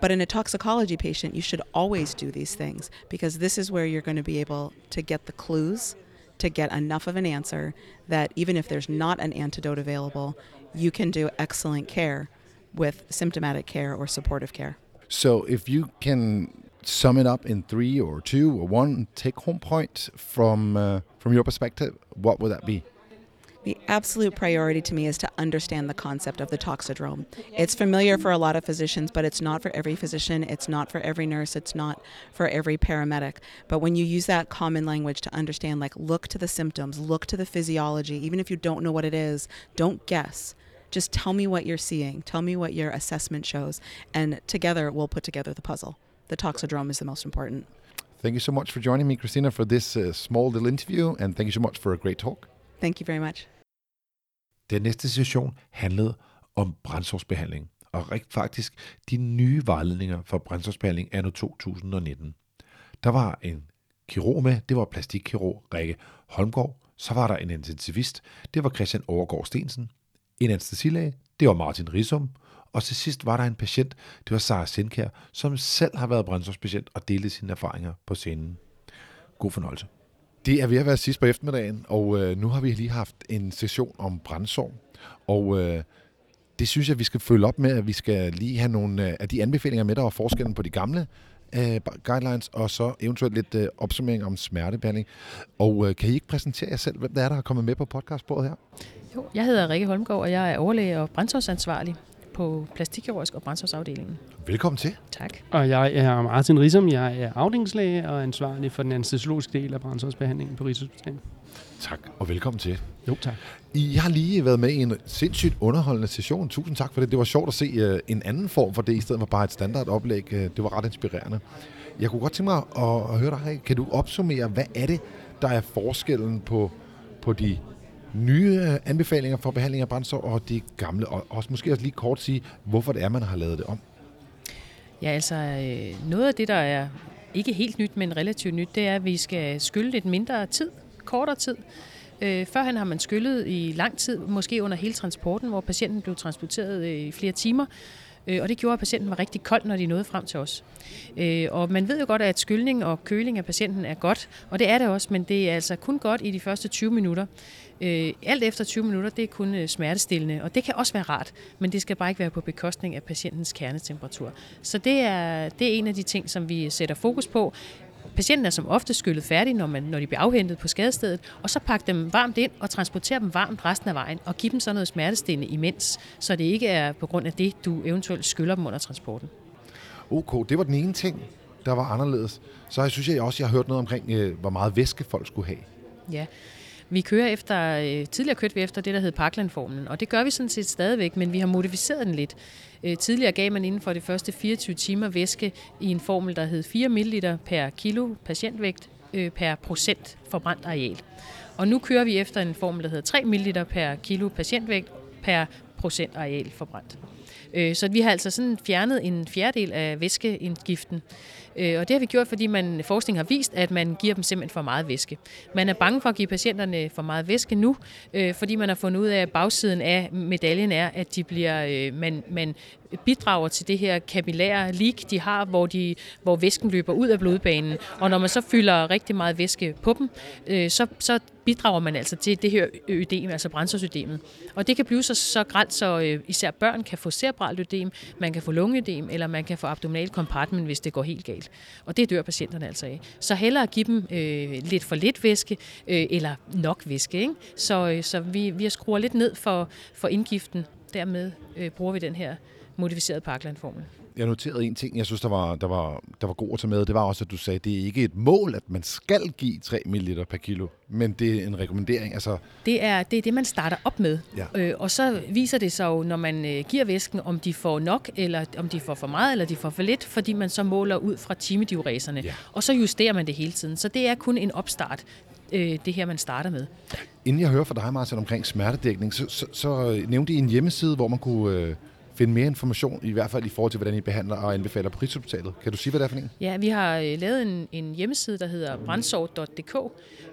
[0.01, 3.85] But in a toxicology patient, you should always do these things because this is where
[3.85, 5.95] you're going to be able to get the clues
[6.37, 7.73] to get enough of an answer
[8.07, 10.37] that even if there's not an antidote available,
[10.73, 12.29] you can do excellent care
[12.73, 14.77] with symptomatic care or supportive care.
[15.09, 20.09] So if you can sum it up in three or two or one take-home point
[20.15, 22.83] from uh, from your perspective, what would that be?
[23.65, 27.25] The absolute priority to me is to understand the concept of the toxidrome.
[27.57, 30.89] It's familiar for a lot of physicians, but it's not for every physician, it's not
[30.89, 32.01] for every nurse, it's not
[32.31, 33.37] for every paramedic.
[33.67, 37.25] But when you use that common language to understand, like, look to the symptoms, look
[37.25, 40.55] to the physiology, even if you don't know what it is, don't guess.
[40.89, 43.81] Just tell me what you're seeing, tell me what your assessment shows,
[44.13, 45.99] and together we'll put together the puzzle.
[46.29, 47.67] The toxidrome is the most important.
[48.21, 51.35] Thank you so much for joining me, Christina, for this uh, small little interview, and
[51.35, 52.47] thank you so much for a great talk.
[52.81, 53.47] Thank you very much.
[54.69, 56.17] Den næste session handlede
[56.55, 58.73] om brændsårsbehandling, og rigt faktisk
[59.09, 62.35] de nye vejledninger for brændsårsbehandling anno 2019.
[63.03, 63.63] Der var en
[64.07, 65.95] kirurg med, det var plastikkirurg Rikke
[66.27, 68.23] Holmgaard, så var der en intensivist,
[68.53, 69.91] det var Christian Overgaard Stensen,
[70.39, 72.29] en anestesilæge, det var Martin Risum,
[72.73, 76.25] og til sidst var der en patient, det var Sara Sindkær, som selv har været
[76.25, 78.57] brændsårspatient og delte sine erfaringer på scenen.
[79.39, 79.87] God fornøjelse.
[80.45, 83.15] Det er ved at være sidst på eftermiddagen, og øh, nu har vi lige haft
[83.29, 84.73] en session om brændsår.
[85.27, 85.83] Og øh,
[86.59, 89.13] det synes jeg, vi skal følge op med, at vi skal lige have nogle øh,
[89.19, 91.07] af de anbefalinger med, der var forskellen på de gamle
[91.55, 95.07] øh, guidelines, og så eventuelt lidt øh, opsummering om smertebehandling.
[95.59, 97.75] Og øh, kan I ikke præsentere jer selv, hvem der er, der har kommet med
[97.75, 98.55] på podcastbordet her?
[99.15, 101.95] Jo, jeg hedder Rikke Holmgaard, og jeg er overlæge og brændsårsansvarlig
[102.33, 104.17] på plastikkirurgisk og brændsårsafdelingen.
[104.47, 104.95] Velkommen til.
[105.11, 105.29] Tak.
[105.51, 109.81] Og jeg er Martin Risum, jeg er afdelingslæge og ansvarlig for den anestesiologiske del af
[109.81, 111.19] brændsårsbehandlingen på Rigshospitalet.
[111.79, 112.79] Tak, og velkommen til.
[113.07, 113.33] Jo, tak.
[113.73, 116.49] I har lige været med i en sindssygt underholdende session.
[116.49, 117.11] Tusind tak for det.
[117.11, 119.43] Det var sjovt at se uh, en anden form for det, i stedet for bare
[119.43, 120.33] et standardoplæg.
[120.33, 121.39] Uh, det var ret inspirerende.
[121.99, 124.99] Jeg kunne godt tænke mig at, at høre dig, kan du opsummere, hvad er det,
[125.41, 126.71] der er forskellen på,
[127.21, 127.57] på de
[128.13, 131.91] nye øh, anbefalinger for behandling af brændstof og det gamle, og også måske også lige
[131.91, 133.79] kort sige, hvorfor det er, man har lavet det om?
[135.01, 136.87] Ja, altså øh, noget af det, der er
[137.33, 140.69] ikke helt nyt, men relativt nyt, det er, at vi skal skylde lidt mindre tid,
[141.05, 141.55] kortere tid.
[142.21, 146.15] Øh, førhen har man skyllet i lang tid, måske under hele transporten, hvor patienten blev
[146.15, 147.65] transporteret øh, i flere timer.
[148.29, 150.63] Øh, og det gjorde, at patienten var rigtig kold, når de nåede frem til os.
[151.17, 154.59] Øh, og man ved jo godt, at skyldning og køling af patienten er godt, og
[154.59, 157.25] det er det også, men det er altså kun godt i de første 20 minutter.
[157.81, 161.03] Øh, alt efter 20 minutter, det er kun øh, smertestillende, og det kan også være
[161.03, 164.33] rart, men det skal bare ikke være på bekostning af patientens kernetemperatur.
[164.61, 167.53] Så det er, det er en af de ting, som vi sætter fokus på.
[168.19, 171.49] Patienten er som ofte skyllet færdig, når, man, når de bliver afhentet på skadestedet, og
[171.49, 174.59] så pakke dem varmt ind og transportere dem varmt resten af vejen, og give dem
[174.59, 178.55] så noget smertestillende imens, så det ikke er på grund af det, du eventuelt skyller
[178.55, 179.29] dem under transporten.
[180.11, 181.21] Ok, det var den ene ting,
[181.65, 182.41] der var anderledes.
[182.69, 185.27] Så jeg synes jeg også, jeg har hørt noget omkring, øh, hvor meget væske folk
[185.27, 185.59] skulle have.
[186.11, 186.25] Ja,
[186.89, 190.23] vi kører efter, øh, tidligere kørte vi efter det, der hed Parkland-formlen, og det gør
[190.23, 192.35] vi sådan set stadigvæk, men vi har modificeret den lidt.
[192.83, 196.45] Øh, tidligere gav man inden for de første 24 timer væske i en formel, der
[196.45, 201.01] hed 4 ml per kilo patientvægt øh, per procent forbrændt areal.
[201.57, 204.91] Og nu kører vi efter en formel, der hedder 3 ml per kilo patientvægt
[205.23, 205.45] per
[205.77, 206.97] procent areal forbrændt.
[207.53, 211.01] Øh, så vi har altså sådan fjernet en fjerdedel af væskeindgiften.
[211.59, 214.23] Øh, og det har vi gjort, fordi man, forskning har vist, at man giver dem
[214.23, 215.17] simpelthen for meget væske.
[215.55, 217.75] Man er bange for at give patienterne for meget væske nu,
[218.13, 221.65] øh, fordi man har fundet ud af, at bagsiden af medaljen er, at de bliver,
[221.69, 222.55] øh, man, man
[223.05, 227.19] bidrager til det her kapillære leak, de har, hvor, de, hvor væsken løber ud af
[227.19, 227.77] blodbanen.
[227.99, 230.09] Og når man så fylder rigtig meget væske på dem,
[230.47, 231.19] øh, så, så
[231.49, 234.19] bidrager man altså til det her ødem, altså brændsårsødemet.
[234.55, 237.91] Og det kan blive så, så grælt, så øh, især børn kan få cerebralt ødem,
[238.19, 241.51] man kan få lungeødem, eller man kan få abdominal compartment, hvis det går helt galt.
[241.85, 242.99] Og det dør patienterne altså af.
[243.19, 247.21] Så hellere give dem øh, lidt for lidt væske, øh, eller nok væske.
[247.21, 247.33] Ikke?
[247.55, 250.65] Så, øh, så vi, vi skruer lidt ned for, for indgiften.
[250.93, 252.35] Dermed øh, bruger vi den her
[252.77, 253.83] modificerede Parkland-formel
[254.19, 256.69] jeg noterede en ting, jeg synes, der var, der, var, der var god at tage
[256.69, 256.85] med.
[256.85, 259.29] Det var også, at du sagde, at det er ikke et mål, at man skal
[259.37, 262.13] give 3 ml per kilo, men det er en rekommendering.
[262.13, 262.37] Altså...
[262.65, 264.19] Det, er, det er det, man starter op med.
[264.37, 264.45] Ja.
[264.55, 267.79] Øh, og så viser det sig jo, når man øh, giver væsken, om de får
[267.79, 270.63] nok, eller om de får for meget, eller de får for lidt, fordi man så
[270.63, 272.21] måler ud fra timediureserne.
[272.21, 272.33] Ja.
[272.53, 273.77] Og så justerer man det hele tiden.
[273.77, 275.05] Så det er kun en opstart
[275.51, 276.65] øh, det her, man starter med.
[277.25, 280.95] Inden jeg hører fra dig, Martin, omkring smertedækning, så, så, så nævnte I en hjemmeside,
[280.95, 281.75] hvor man kunne øh,
[282.19, 284.99] finde mere information, i hvert fald i forhold til, hvordan I behandler og anbefaler på
[285.01, 285.53] Rigshospitalet.
[285.63, 286.31] Kan du sige, hvad det er for en?
[286.39, 289.75] Ja, vi har øh, lavet en, en hjemmeside, der hedder brandsorg.dk,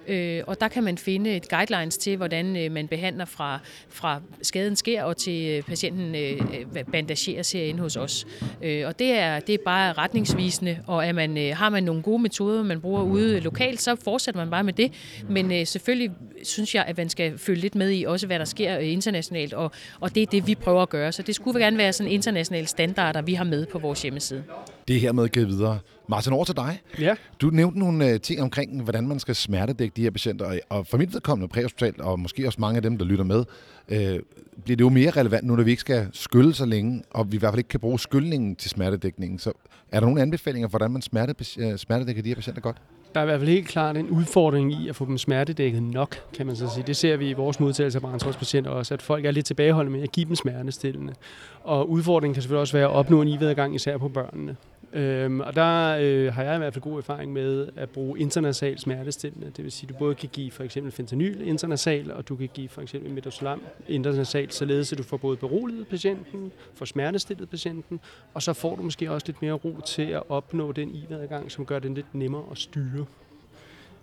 [0.08, 4.20] øh, og der kan man finde et guidelines til, hvordan øh, man behandler fra, fra
[4.42, 6.32] skaden sker og til øh, patienten øh,
[6.76, 8.26] øh bandageres herinde hos os.
[8.62, 12.02] Øh, og det er, det er bare retningsvisende, og er man, øh, har man nogle
[12.02, 14.92] gode metoder, man bruger ude lokalt, så fortsætter man bare med det.
[15.28, 16.10] Men øh, selvfølgelig
[16.42, 19.54] synes jeg, at man skal følge lidt med i også, hvad der sker øh, internationalt,
[19.54, 21.12] og, og det er det, vi prøver at gøre.
[21.12, 24.44] Så det skulle gerne være sådan internationale standarder, vi har med på vores hjemmeside.
[24.88, 25.78] Det er hermed givet videre.
[26.08, 26.80] Martin, over til dig.
[27.00, 27.14] Ja.
[27.40, 30.98] Du nævnte nogle øh, ting omkring, hvordan man skal smertedække de her patienter, og for
[30.98, 33.44] mit vedkommende præhospital, og måske også mange af dem, der lytter med,
[33.88, 34.18] øh,
[34.64, 37.36] bliver det jo mere relevant nu, når vi ikke skal skylle så længe, og vi
[37.36, 39.38] i hvert fald ikke kan bruge skyldningen til smertedækningen.
[39.38, 39.52] Så
[39.92, 42.76] er der nogle anbefalinger for, hvordan man smerte, øh, smertedækker de her patienter godt?
[43.14, 46.16] Der er i hvert fald helt klart en udfordring i at få dem smertedækket nok,
[46.34, 46.84] kan man så sige.
[46.86, 50.02] Det ser vi i vores modtagelse af brandtrådspatienter også, at folk er lidt tilbageholdende med
[50.02, 51.14] at give dem smertestillende.
[51.62, 54.56] Og udfordringen kan selvfølgelig også være at opnå en ivedgang, især på børnene.
[54.96, 58.78] Øhm, og der øh, har jeg i hvert fald god erfaring med at bruge internasal
[58.78, 59.50] smertestillende.
[59.56, 62.48] Det vil sige, at du både kan give for eksempel fentanyl internasal, og du kan
[62.54, 68.00] give for eksempel midazolam internasal, således at du får både beroliget patienten, får smertestillet patienten,
[68.34, 71.66] og så får du måske også lidt mere ro til at opnå den ivedgang, som
[71.66, 73.04] gør den lidt nemmere at styre.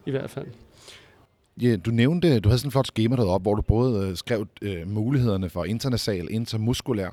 [0.05, 0.47] I hvert fald.
[1.61, 4.47] Ja, du nævnte, du havde sådan en flot schema deroppe, hvor du både øh, skrev
[4.61, 7.09] øh, mulighederne for internasal, intermuskulær,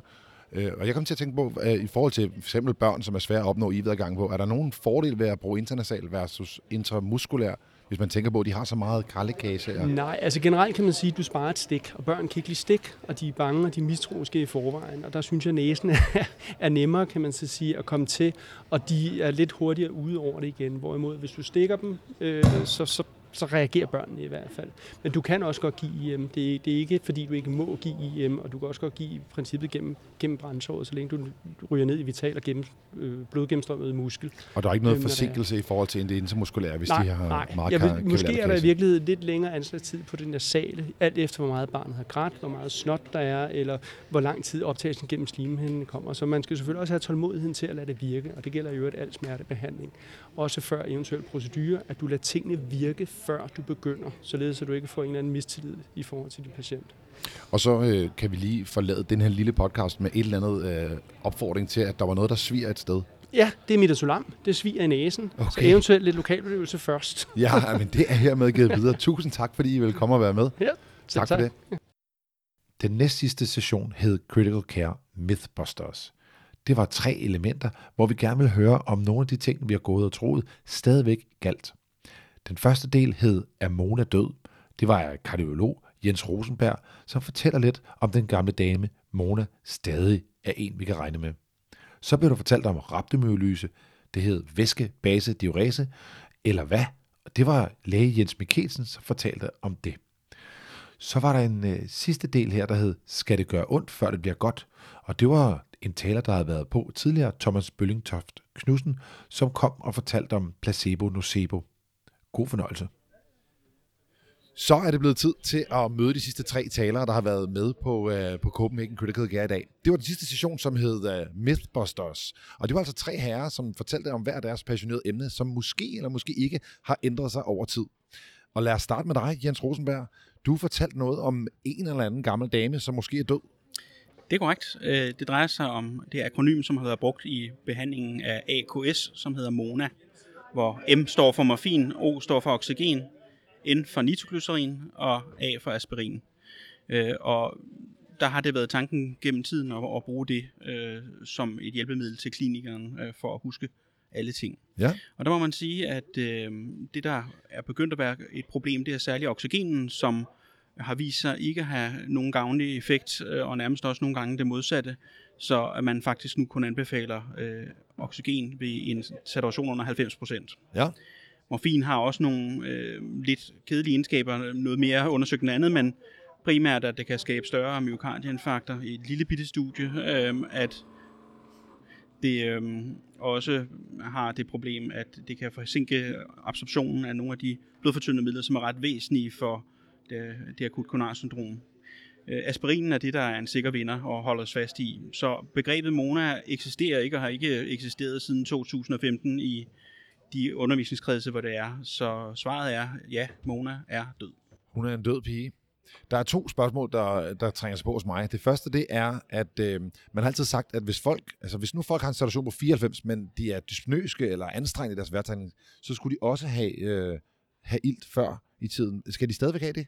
[0.52, 3.02] Øh, og jeg kom til at tænke på, at i forhold til for eksempel børn,
[3.02, 5.58] som er svære at opnå i gang på, er der nogen fordel ved at bruge
[5.58, 7.54] internasal versus intramuskulær,
[7.88, 9.80] hvis man tænker på, at de har så meget krallekage?
[9.80, 9.88] Og...
[9.88, 12.48] Nej, altså generelt kan man sige, at du sparer et stik, og børn kan ikke
[12.48, 15.04] lide stik, og de er bange, og de mistroiske i forvejen.
[15.04, 16.24] Og der synes jeg, at næsen er,
[16.60, 18.32] er nemmere, kan man så sige, at komme til,
[18.70, 20.72] og de er lidt hurtigere ude over det igen.
[20.72, 23.02] Hvorimod, hvis du stikker dem, øh, så, så
[23.32, 24.68] så reagerer børnene i hvert fald.
[25.02, 26.28] Men du kan også godt give IM.
[26.28, 28.94] Det, det er ikke, fordi du ikke må give IM, og du kan også godt
[28.94, 31.26] give i princippet gennem, gennem brændsåret, så længe du
[31.70, 32.64] ryger ned i vital og gennem
[32.96, 34.30] øh, blodgennemstrømmet muskel.
[34.54, 37.08] Og der er ikke noget øhm, forsinkelse i forhold til det intermuskulære, hvis nej, de
[37.08, 37.46] har nej.
[37.54, 41.18] meget Jeg ved, Måske er der i virkeligheden lidt længere anslagstid på den sale, alt
[41.18, 43.78] efter hvor meget barnet har grædt, hvor meget snot der er, eller
[44.08, 46.12] hvor lang tid optagelsen gennem slimhinden kommer.
[46.12, 48.72] Så man skal selvfølgelig også have tålmodigheden til at lade det virke, og det gælder
[48.72, 49.92] jo et alt smertebehandling.
[50.36, 54.72] Også før eventuel procedure, at du lader tingene virke, før du begynder, således at du
[54.72, 56.86] ikke får en eller anden mistillid i forhold til din patient.
[57.50, 60.64] Og så øh, kan vi lige forlade den her lille podcast med et eller andet
[60.64, 63.02] øh, opfordring til, at der var noget, der sviger et sted.
[63.32, 64.32] Ja, det er midazolam.
[64.44, 65.32] Det sviger i næsen.
[65.38, 65.50] Okay.
[65.50, 67.28] Så eventuelt lidt lokalbedøvelse først.
[67.36, 68.96] ja, men det er hermed givet videre.
[69.08, 70.50] Tusind tak, fordi I vil komme og være med.
[70.60, 70.66] Ja,
[71.08, 71.52] tak, tak for det.
[72.82, 76.12] Den næst sidste session hed Critical Care Mythbusters.
[76.66, 79.74] Det var tre elementer, hvor vi gerne vil høre, om nogle af de ting, vi
[79.74, 81.72] har gået og troet, stadigvæk galt.
[82.48, 84.34] Den første del hed Er Mona død?
[84.80, 86.76] Det var kardiolog Jens Rosenberg,
[87.06, 91.32] som fortæller lidt om den gamle dame, Mona stadig er en, vi kan regne med.
[92.00, 93.68] Så blev der fortalt om raptemyolyse.
[94.14, 95.88] Det hed væske, base, diurese,
[96.44, 96.84] eller hvad?
[97.36, 99.94] Det var læge Jens Mikkelsen, som fortalte om det.
[100.98, 104.10] Så var der en øh, sidste del her, der hed Skal det gøre ondt, før
[104.10, 104.66] det bliver godt?
[105.02, 109.72] Og det var en taler, der havde været på tidligere, Thomas Bøllingtoft Knudsen, som kom
[109.78, 111.64] og fortalte om placebo-nocebo.
[112.32, 112.88] God fornøjelse.
[114.56, 117.50] Så er det blevet tid til at møde de sidste tre talere, der har været
[117.50, 119.66] med på, uh, på Copenhagen Critical Care i dag.
[119.84, 122.32] Det var den sidste session, som hed uh, Mythbusters.
[122.58, 125.96] Og det var altså tre herrer, som fortalte om hver deres passionerede emne, som måske
[125.96, 127.84] eller måske ikke har ændret sig over tid.
[128.54, 130.06] Og lad os starte med dig, Jens Rosenberg.
[130.46, 133.40] Du fortalte noget om en eller anden gammel dame, som måske er død.
[134.30, 134.76] Det er korrekt.
[134.82, 139.10] Øh, det drejer sig om det akronym, som har været brugt i behandlingen af AKS,
[139.14, 139.88] som hedder MONA
[140.52, 143.02] hvor M står for morfin, O står for oxygen,
[143.68, 146.22] N for nitroglycerin og A for aspirin.
[146.88, 147.58] Øh, og
[148.20, 152.16] der har det været tanken gennem tiden at, at bruge det øh, som et hjælpemiddel
[152.16, 153.68] til klinikeren øh, for at huske
[154.12, 154.58] alle ting.
[154.78, 154.92] Ja.
[155.16, 156.52] Og der må man sige, at øh,
[156.94, 160.26] det der er begyndt at være et problem, det er særligt oxygenen, som
[160.78, 164.38] har vist sig ikke at have nogen gavnlig effekt, øh, og nærmest også nogle gange
[164.38, 164.96] det modsatte,
[165.38, 167.66] så at man faktisk nu kun anbefaler øh,
[168.00, 170.58] oxygen ved en saturation under 90 procent.
[170.74, 170.88] Ja.
[171.50, 175.94] Morfin har også nogle øh, lidt kedelige egenskaber, noget mere undersøgt end andet, men
[176.44, 180.84] primært, at det kan skabe større myokardieinfarkter i et lille bitte studie, øh, at
[182.22, 182.62] det øh,
[183.18, 183.66] også
[184.00, 188.56] har det problem, at det kan forsinke absorptionen af nogle af de blodfortyndende midler, som
[188.56, 189.64] er ret væsentlige for
[190.10, 191.60] det, det akut koronarsyndrom.
[192.30, 195.00] Øh, aspirinen er det, der er en sikker vinder og holder os fast i.
[195.12, 199.66] Så begrebet Mona eksisterer ikke og har ikke eksisteret siden 2015 i,
[200.32, 201.78] de undervisningskredse, hvor det er.
[201.82, 204.32] Så svaret er, ja, Mona er død.
[204.70, 205.52] Hun er en død pige.
[206.10, 208.32] Der er to spørgsmål, der, der trænger sig på hos mig.
[208.32, 209.80] Det første, det er, at øh,
[210.12, 212.50] man har altid sagt, at hvis folk, altså hvis nu folk har en situation på
[212.50, 215.52] 94, men de er dyspnøske eller anstrengende i deres vejrtrækning,
[215.82, 217.18] så skulle de også have, øh,
[217.62, 219.02] have ilt før i tiden.
[219.08, 219.86] Skal de stadigvæk have det?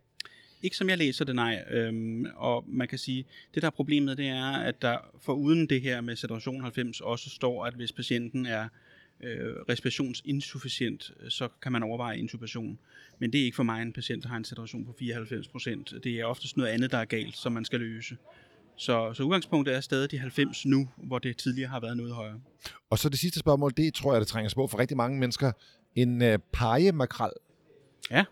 [0.62, 1.64] Ikke som jeg læser det, nej.
[1.70, 5.66] Øhm, og man kan sige, det der er problemet, det er, at der for uden
[5.66, 8.68] det her med saturation 90 også står, at hvis patienten er
[9.22, 12.78] øh, respirationsinsufficient, så kan man overveje intubation.
[13.18, 15.94] Men det er ikke for mig en patient, der har en saturation på 94 procent.
[16.04, 18.16] Det er oftest noget andet, der er galt, som man skal løse.
[18.76, 22.40] Så, så udgangspunktet er stadig de 90 nu, hvor det tidligere har været noget højere.
[22.90, 25.18] Og så det sidste spørgsmål, det tror jeg, det trænger sig på for rigtig mange
[25.18, 25.52] mennesker.
[25.94, 27.32] En øh, pejemakrel.
[28.10, 28.24] Ja.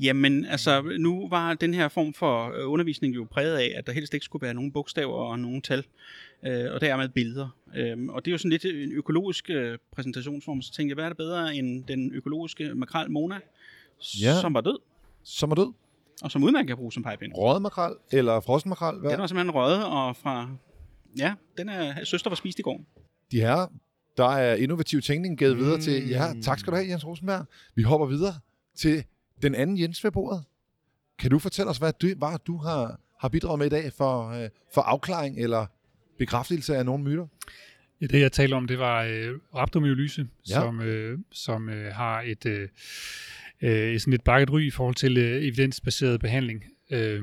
[0.00, 3.92] Jamen, altså, nu var den her form for øh, undervisning jo præget af, at der
[3.92, 5.84] helst ikke skulle være nogen bogstaver og nogen tal,
[6.46, 7.48] øh, og dermed billeder.
[7.76, 11.04] Øhm, og det er jo sådan lidt en økologisk øh, præsentationsform, så tænkte jeg, hvad
[11.04, 13.38] er det bedre end den økologiske makrel Mona,
[14.22, 14.40] Ja.
[14.40, 14.78] som var død,
[15.24, 15.72] Som er død.
[16.22, 17.32] og som udmærket kan bruge som pegepind.
[17.34, 18.98] Røget makrel eller frossen makrel?
[19.00, 19.10] Hvad?
[19.10, 20.50] Den var simpelthen røget, og fra...
[21.18, 22.80] Ja, den er søster var spist i går.
[23.32, 23.72] De her,
[24.16, 25.62] der er innovativ tænkning givet mm.
[25.62, 26.08] videre til.
[26.08, 27.46] Ja, tak skal du have, Jens Rosenberg.
[27.74, 28.32] Vi hopper videre
[28.76, 29.04] til
[29.42, 30.44] den anden Jens ved bordet.
[31.18, 34.28] Kan du fortælle os, hvad du, hvad du har, har bidraget med i dag for,
[34.28, 35.66] øh, for afklaring eller
[36.18, 37.26] bekræftelse af nogle myter?
[38.00, 40.54] Ja, det jeg talte om, det var øh, rhabdomyolyse, ja.
[40.54, 42.68] som, øh, som øh, har et, øh,
[43.62, 46.64] øh, sådan et bakket ry i forhold til øh, evidensbaseret behandling.
[46.90, 47.22] Øh,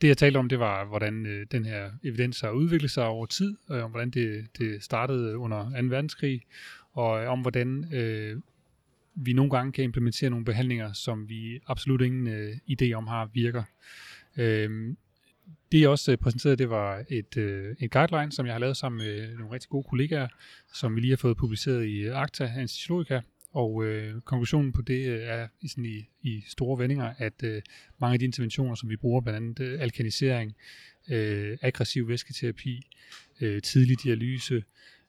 [0.00, 3.26] det jeg talte om, det var, hvordan øh, den her evidens har udviklet sig over
[3.26, 5.86] tid, øh, om hvordan det, det startede under 2.
[5.86, 6.42] verdenskrig,
[6.92, 8.36] og øh, om hvordan øh,
[9.16, 13.30] vi nogle gange kan implementere nogle behandlinger, som vi absolut ingen øh, idé om har
[13.34, 13.62] virker.
[14.36, 14.96] Øh,
[15.72, 18.76] det jeg også øh, præsenterede, det var et, øh, en guideline, som jeg har lavet
[18.76, 20.28] sammen med nogle rigtig gode kollegaer,
[20.74, 23.20] som vi lige har fået publiceret i øh, Acta Anesthesiologica.
[23.52, 27.62] Og øh, konklusionen på det øh, er i, sådan i, i store vendinger, at øh,
[28.00, 30.56] mange af de interventioner, som vi bruger, blandt andet øh, alkanisering,
[31.10, 32.86] øh, aggressiv væsketerapi,
[33.40, 34.64] øh, tidlig dialyse,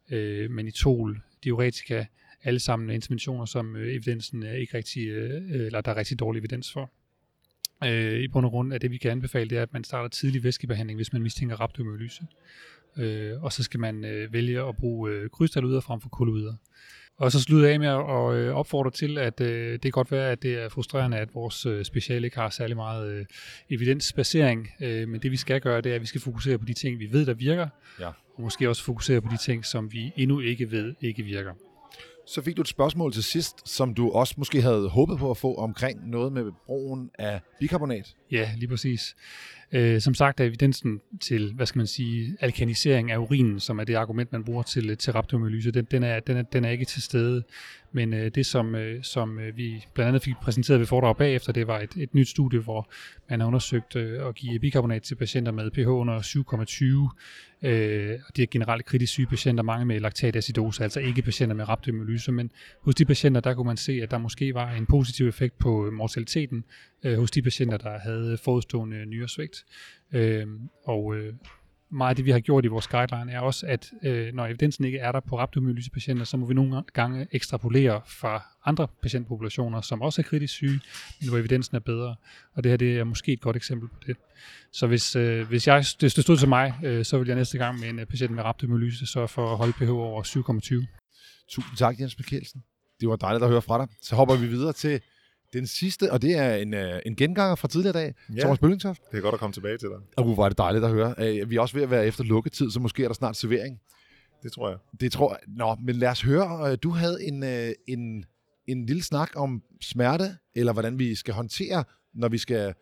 [0.10, 2.06] øh, manitol, diuretika,
[2.44, 6.20] alle sammen er interventioner, som øh, evidensen er ikke rigtig, øh, eller der er rigtig
[6.20, 6.92] dårlig evidens for.
[7.84, 10.10] Øh, I bund og grund er det, vi kan anbefale, det er, at man starter
[10.10, 12.22] tidlig væskebehandling, hvis man mistænker rhabdomyolyse.
[12.98, 16.56] Øh, og så skal man øh, vælge at bruge øh, krydstaluder frem for koloider.
[17.18, 20.12] Og så slutter jeg af med at øh, opfordre til, at øh, det kan godt
[20.12, 23.26] være, at det er frustrerende, at vores øh, speciale ikke har særlig meget øh,
[23.70, 26.74] evidensbasering, øh, men det vi skal gøre, det er, at vi skal fokusere på de
[26.74, 27.68] ting, vi ved, der virker,
[28.00, 28.08] Ja.
[28.08, 31.54] og måske også fokusere på de ting, som vi endnu ikke ved, ikke virker.
[32.28, 35.38] Så fik du et spørgsmål til sidst, som du også måske havde håbet på at
[35.38, 38.16] få omkring noget med brugen af bikarbonat.
[38.32, 39.16] Ja, lige præcis.
[39.72, 43.84] Øh, som sagt er evidensen til, hvad skal man sige, alkanisering af urinen, som er
[43.84, 46.86] det argument, man bruger til, til rhabdomyolyse, den, den, er, den, er, den er ikke
[46.86, 47.44] til stede.
[47.92, 51.54] Men øh, det, som, øh, som øh, vi blandt andet fik præsenteret ved foredrag bagefter,
[51.54, 52.90] det var et, et nyt studie, hvor
[53.30, 57.68] man har undersøgt øh, at give bikarbonat til patienter med pH under 7,20.
[57.68, 61.70] Øh, og det er generelt kritisk syge patienter, mange med laktatacidose, altså ikke patienter med
[61.70, 62.52] rhabdomyolyse, men
[62.82, 65.90] hos de patienter, der kunne man se, at der måske var en positiv effekt på
[65.94, 66.64] mortaliteten
[67.04, 69.66] øh, hos de patienter, der havde forudstående nyresvigt.
[70.12, 70.48] Øh,
[70.84, 71.34] og øh,
[71.90, 74.86] meget af det, vi har gjort i vores guideline, er også, at øh, når evidensen
[74.86, 80.02] ikke er der på rhabdomyolyse-patienter, så må vi nogle gange ekstrapolere fra andre patientpopulationer, som
[80.02, 80.80] også er kritisk syge,
[81.22, 82.16] men hvor evidensen er bedre.
[82.54, 84.18] Og det her det er måske et godt eksempel på det.
[84.72, 87.58] Så hvis, øh, hvis jeg, hvis det stod til mig, øh, så vil jeg næste
[87.58, 90.88] gang med en øh, patient med rhabdomyolyse sørge for at holde pH over 7,20.
[91.50, 92.64] Tusind tak, Jens Mikkelsen.
[93.00, 93.88] Det var dejligt at høre fra dig.
[94.02, 95.02] Så hopper vi videre til
[95.58, 98.14] den sidste, og det er en, øh, en genganger fra tidligere dag.
[98.36, 98.40] Ja.
[98.42, 99.02] Thomas Bøllingtoft.
[99.12, 99.98] Det er godt at komme tilbage til dig.
[100.18, 101.16] Og uh, var det dejligt at høre.
[101.18, 103.80] Øh, Vi er også ved at være efter lukketid, så måske er der snart servering.
[104.44, 104.78] Det tror jeg.
[105.00, 105.40] Det tror jeg.
[105.48, 106.72] Nå, men lad os høre.
[106.72, 108.26] øh, Du havde en, øh, en,
[108.68, 111.84] en lille snak om smerte, eller hvordan vi skal håndtere,
[112.14, 112.74] når vi skal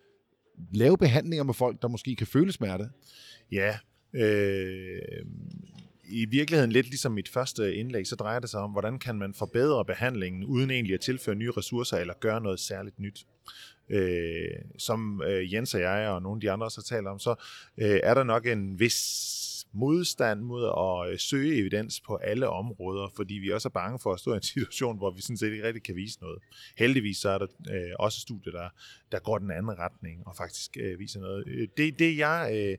[0.74, 2.90] lave behandlinger med folk, der måske kan føle smerte.
[3.52, 3.78] Ja,
[4.14, 5.26] øh,
[6.08, 9.34] i virkeligheden lidt ligesom mit første indlæg, så drejer det sig om, hvordan kan man
[9.34, 13.26] forbedre behandlingen, uden egentlig at tilføre nye ressourcer eller gøre noget særligt nyt.
[13.89, 14.47] Øh,
[14.78, 17.36] som øh, Jens og jeg og nogle af de andre også har talt om, så
[17.78, 19.45] øh, er der nok en vis
[19.76, 24.14] modstand mod at øh, søge evidens på alle områder, fordi vi også er bange for
[24.14, 26.39] at stå i en situation, hvor vi sådan set ikke rigtig kan vise noget.
[26.78, 28.70] Heldigvis så er der øh, også studier, der,
[29.12, 31.43] der går den anden retning og faktisk øh, viser noget.
[31.47, 32.78] Øh, det, det jeg øh,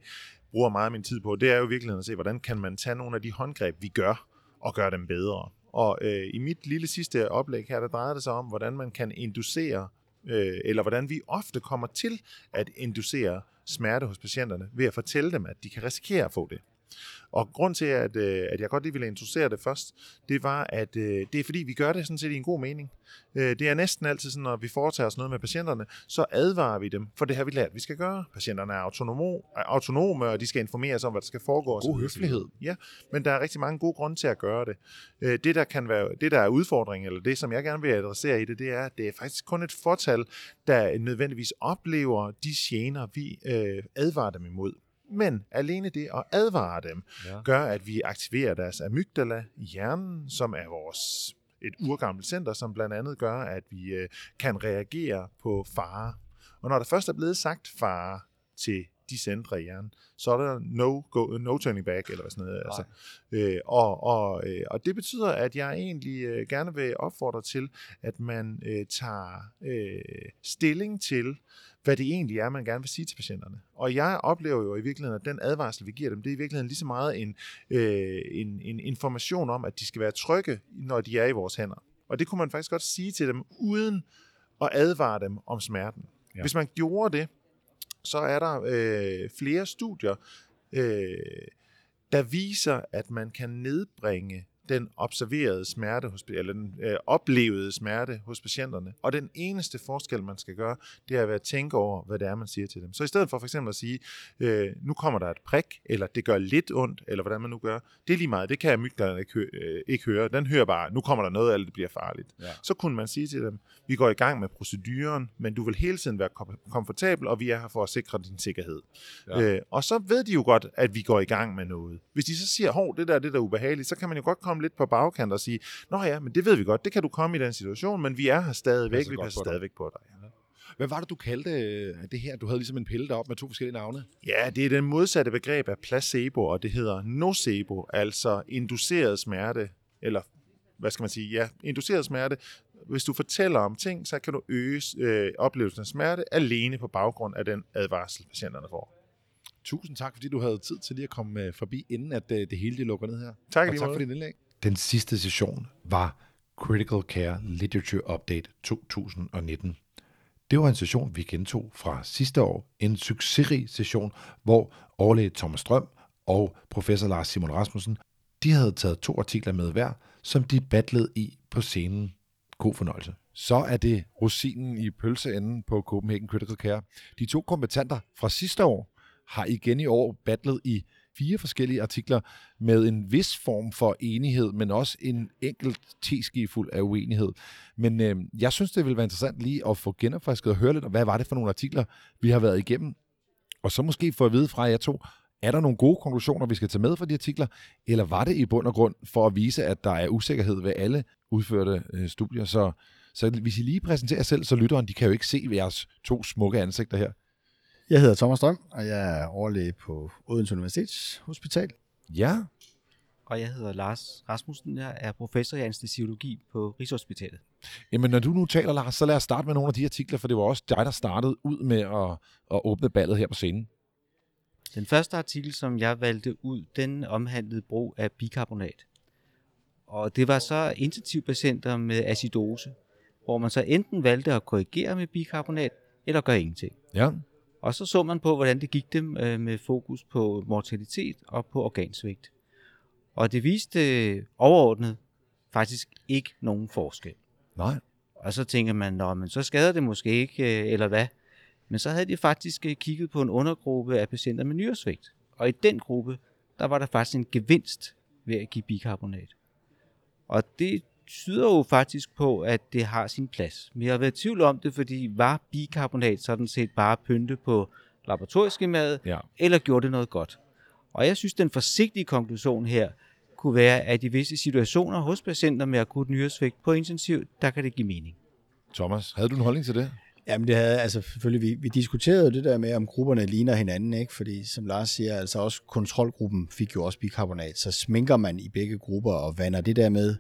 [0.51, 2.59] bruger meget af min tid på, det er jo i virkeligheden at se, hvordan kan
[2.59, 4.29] man tage nogle af de håndgreb, vi gør,
[4.61, 5.49] og gøre dem bedre.
[5.73, 8.91] Og øh, i mit lille sidste oplæg her, der drejer det sig om, hvordan man
[8.91, 9.89] kan inducere,
[10.27, 12.21] øh, eller hvordan vi ofte kommer til
[12.53, 16.49] at inducere smerte hos patienterne, ved at fortælle dem, at de kan risikere at få
[16.51, 16.61] det.
[17.33, 19.95] Og grund til, at, øh, at jeg godt lige ville introducere det først,
[20.29, 22.61] det var, at øh, det er fordi, vi gør det sådan set i en god
[22.61, 22.91] mening.
[23.35, 26.79] Øh, det er næsten altid sådan, når vi foretager os noget med patienterne, så advarer
[26.79, 28.25] vi dem, for det har vi lært, vi skal gøre.
[28.35, 31.81] Patienterne er autonome, autonome og de skal informeres om, hvad der skal foregå.
[31.81, 32.45] God høflighed.
[32.63, 32.75] Ja,
[33.13, 34.77] men der er rigtig mange gode grunde til at gøre det.
[35.45, 38.43] Det, der kan være, det, der er udfordringen, eller det, som jeg gerne vil adressere
[38.43, 40.25] i det, det er, at det er faktisk kun et fortal,
[40.67, 44.73] der nødvendigvis oplever de gener, vi øh, advarer dem imod.
[45.11, 47.43] Men alene det at advare dem, Ja.
[47.45, 52.75] gør, at vi aktiverer deres amygdala i hjernen, som er vores et urgammelt center, som
[52.75, 56.15] blandt andet gør, at vi øh, kan reagere på fare.
[56.63, 58.21] Og når der først er blevet sagt fare
[58.57, 62.31] til de centre i hjernen, så er der no, go, no turning back, eller hvad
[62.31, 62.63] sådan noget.
[62.65, 62.85] Altså,
[63.33, 67.69] øh, og, og, øh, og det betyder, at jeg egentlig øh, gerne vil opfordre til,
[68.03, 71.37] at man øh, tager øh, stilling til,
[71.87, 73.61] hvad det egentlig er, man gerne vil sige til patienterne.
[73.75, 76.39] Og jeg oplever jo i virkeligheden, at den advarsel, vi giver dem, det er i
[76.39, 77.37] virkeligheden lige så meget en,
[77.71, 81.57] øh, en, en information om, at de skal være trygge, når de er i vores
[81.57, 81.83] hænder.
[82.09, 84.05] Og det kunne man faktisk godt sige til dem, uden
[84.63, 86.03] at advare dem om smerten.
[86.37, 86.41] Ja.
[86.41, 87.29] Hvis man gjorde det,
[88.05, 90.15] så er der øh, flere studier,
[90.73, 91.19] øh,
[92.13, 98.21] der viser, at man kan nedbringe den observerede smerte, hos, eller den øh, oplevede smerte
[98.27, 98.95] hos patienterne.
[99.03, 100.77] Og den eneste forskel, man skal gøre,
[101.09, 102.93] det er at tænke over, hvad det er, man siger til dem.
[102.93, 103.99] Så i stedet for for eksempel at sige,
[104.41, 107.59] øh, nu kommer der et prik, eller det gør lidt ondt, eller hvordan man nu
[107.59, 110.29] gør, det er lige meget, det kan amygdalen ikke, hø- øh, ikke høre.
[110.29, 112.29] Den hører bare, nu kommer der noget, eller det bliver farligt.
[112.41, 112.47] Ja.
[112.63, 113.59] Så kunne man sige til dem,
[113.89, 117.41] vi går i gang med proceduren, men du vil hele tiden være kom- komfortabel, og
[117.41, 118.81] vi er her for at sikre din sikkerhed.
[119.29, 119.43] Ja.
[119.43, 122.01] Øh, og så ved de jo godt, at vi går i gang med noget.
[122.13, 124.25] Hvis de så siger, hov, det der, det der er ubehageligt, så kan man jo
[124.25, 126.93] godt komme lidt på bagkant og sige, nå ja, men det ved vi godt, det
[126.93, 129.45] kan du komme i den situation, men vi er her stadigvæk, Passer vi passer på
[129.45, 129.51] dig.
[129.51, 130.03] stadigvæk på dig.
[130.77, 132.37] Hvad var det, du kaldte øh, det her?
[132.37, 134.05] Du havde ligesom en pille deroppe med to forskellige navne.
[134.27, 139.69] Ja, det er den modsatte begreb af placebo, og det hedder nocebo, altså induceret smerte,
[140.03, 140.21] eller
[140.79, 142.37] hvad skal man sige, ja, induceret smerte.
[142.87, 146.87] Hvis du fortæller om ting, så kan du øge øh, oplevelsen af smerte alene på
[146.89, 148.93] baggrund af den advarsel, patienterne får.
[149.65, 152.39] Tusind tak, fordi du havde tid til lige at komme øh, forbi, inden at øh,
[152.39, 153.33] det hele det lukker ned her.
[153.51, 154.35] Tak og tak for dit indlæg.
[154.67, 156.17] Den sidste session var
[156.61, 159.77] Critical Care Literature Update 2019.
[160.51, 162.75] Det var en session, vi gentog fra sidste år.
[162.81, 164.13] En succesrig session,
[164.43, 165.89] hvor overlæge Thomas Strøm
[166.27, 167.99] og professor Lars Simon Rasmussen,
[168.43, 169.93] de havde taget to artikler med hver,
[170.23, 172.15] som de battlede i på scenen.
[172.59, 173.15] God fornøjelse.
[173.35, 176.83] Så er det rosinen i pølseenden på Copenhagen Critical Care.
[177.19, 178.93] De to kompetenter fra sidste år
[179.29, 180.85] har igen i år battlet i
[181.19, 182.21] fire forskellige artikler
[182.61, 187.29] med en vis form for enighed, men også en enkelt teskefuld af uenighed.
[187.77, 190.85] Men øh, jeg synes, det ville være interessant lige at få genopfrisket og høre lidt,
[190.85, 191.85] om, hvad var det for nogle artikler,
[192.21, 192.95] vi har været igennem.
[193.63, 195.01] Og så måske få at vide fra jer to,
[195.43, 197.47] er der nogle gode konklusioner, vi skal tage med fra de artikler,
[197.87, 200.73] eller var det i bund og grund for at vise, at der er usikkerhed ved
[200.77, 202.45] alle udførte øh, studier?
[202.45, 202.73] Så,
[203.15, 205.89] så hvis I lige præsenterer jer selv, så lytteren, de kan jo ikke se jeres
[206.05, 207.13] to smukke ansigter her.
[207.91, 211.71] Jeg hedder Thomas Strøm, og jeg er overlæge på Odense Universitets Hospital.
[212.09, 212.45] Ja.
[213.27, 214.79] Og jeg hedder Lars Rasmussen.
[214.79, 217.41] Jeg er professor i anestesiologi på Rigshospitalet.
[217.93, 220.19] Jamen, når du nu taler, Lars, så lad os starte med nogle af de artikler,
[220.19, 222.19] for det var også dig, der startede ud med at,
[222.57, 223.69] at åbne ballet her på scenen.
[224.75, 228.87] Den første artikel, som jeg valgte ud, den omhandlede brug af bikarbonat.
[229.87, 232.75] Og det var så intensivpatienter med acidose,
[233.25, 235.71] hvor man så enten valgte at korrigere med bikarbonat,
[236.07, 236.73] eller gøre ingenting.
[236.95, 237.11] Ja.
[237.67, 241.47] Og så så man på, hvordan det gik dem øh, med fokus på mortalitet og
[241.47, 242.33] på organsvigt.
[243.15, 244.97] Og det viste øh, overordnet
[245.53, 247.15] faktisk ikke nogen forskel.
[247.57, 247.75] Nej.
[248.15, 251.07] Og så tænker man, Nå, men så skader det måske ikke, øh, eller hvad?
[251.69, 255.13] Men så havde de faktisk kigget på en undergruppe af patienter med nyresvigt.
[255.33, 256.19] Og i den gruppe,
[256.59, 259.37] der var der faktisk en gevinst ved at give bikarbonat.
[260.29, 263.71] Og det tyder jo faktisk på, at det har sin plads.
[263.75, 267.37] Men jeg har været i tvivl om det, fordi var bikarbonat sådan set bare pynte
[267.37, 267.69] på
[268.09, 269.19] laboratorieskemaet, ja.
[269.39, 270.39] eller gjorde det noget godt?
[270.93, 272.89] Og jeg synes, den forsigtige konklusion her
[273.37, 277.65] kunne være, at i visse situationer hos patienter med akut nyresvigt på intensiv, der kan
[277.65, 278.17] det give mening.
[278.75, 279.91] Thomas, havde du en holdning til det?
[280.27, 283.95] Jamen det havde, altså selvfølgelig, vi, vi diskuterede det der med, om grupperne ligner hinanden,
[283.95, 284.15] ikke?
[284.15, 288.49] fordi som Lars siger, altså også kontrolgruppen fik jo også bikarbonat, så sminker man i
[288.49, 290.17] begge grupper og vander det der med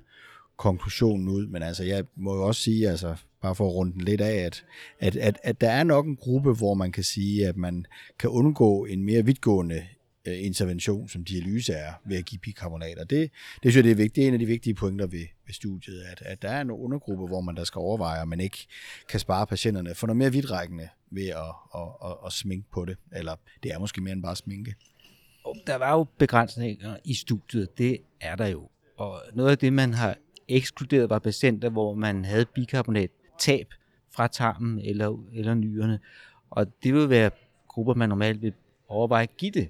[0.57, 4.01] konklusionen ud, men altså jeg må jo også sige, altså bare for at runde den
[4.01, 4.65] lidt af, at,
[4.99, 7.87] at, at, at der er nok en gruppe, hvor man kan sige, at man
[8.19, 9.87] kan undgå en mere vidtgående
[10.27, 12.99] øh, intervention, som dialyse er, ved at give bikarbonat.
[12.99, 13.31] Og det,
[13.63, 14.17] det synes jeg, det er, vigtigt.
[14.17, 16.71] det er en af de vigtige pointer ved, ved studiet, at, at der er en
[16.71, 18.67] undergruppe, hvor man der skal overveje, om man ikke
[19.09, 22.97] kan spare patienterne for noget mere vidtrækkende ved at, at, at, at sminke på det.
[23.13, 24.75] Eller det er måske mere end bare sminke.
[25.45, 28.69] Oh, der var jo begrænsninger i studiet, det er der jo.
[28.97, 30.17] Og noget af det, man har
[30.49, 33.67] ekskluderet, var patienter, hvor man havde bikarbonat tab
[34.11, 35.99] fra tarmen eller, eller nyrerne.
[36.51, 37.31] Og det vil være
[37.69, 38.53] grupper, man normalt vil
[38.89, 39.69] overveje at give det.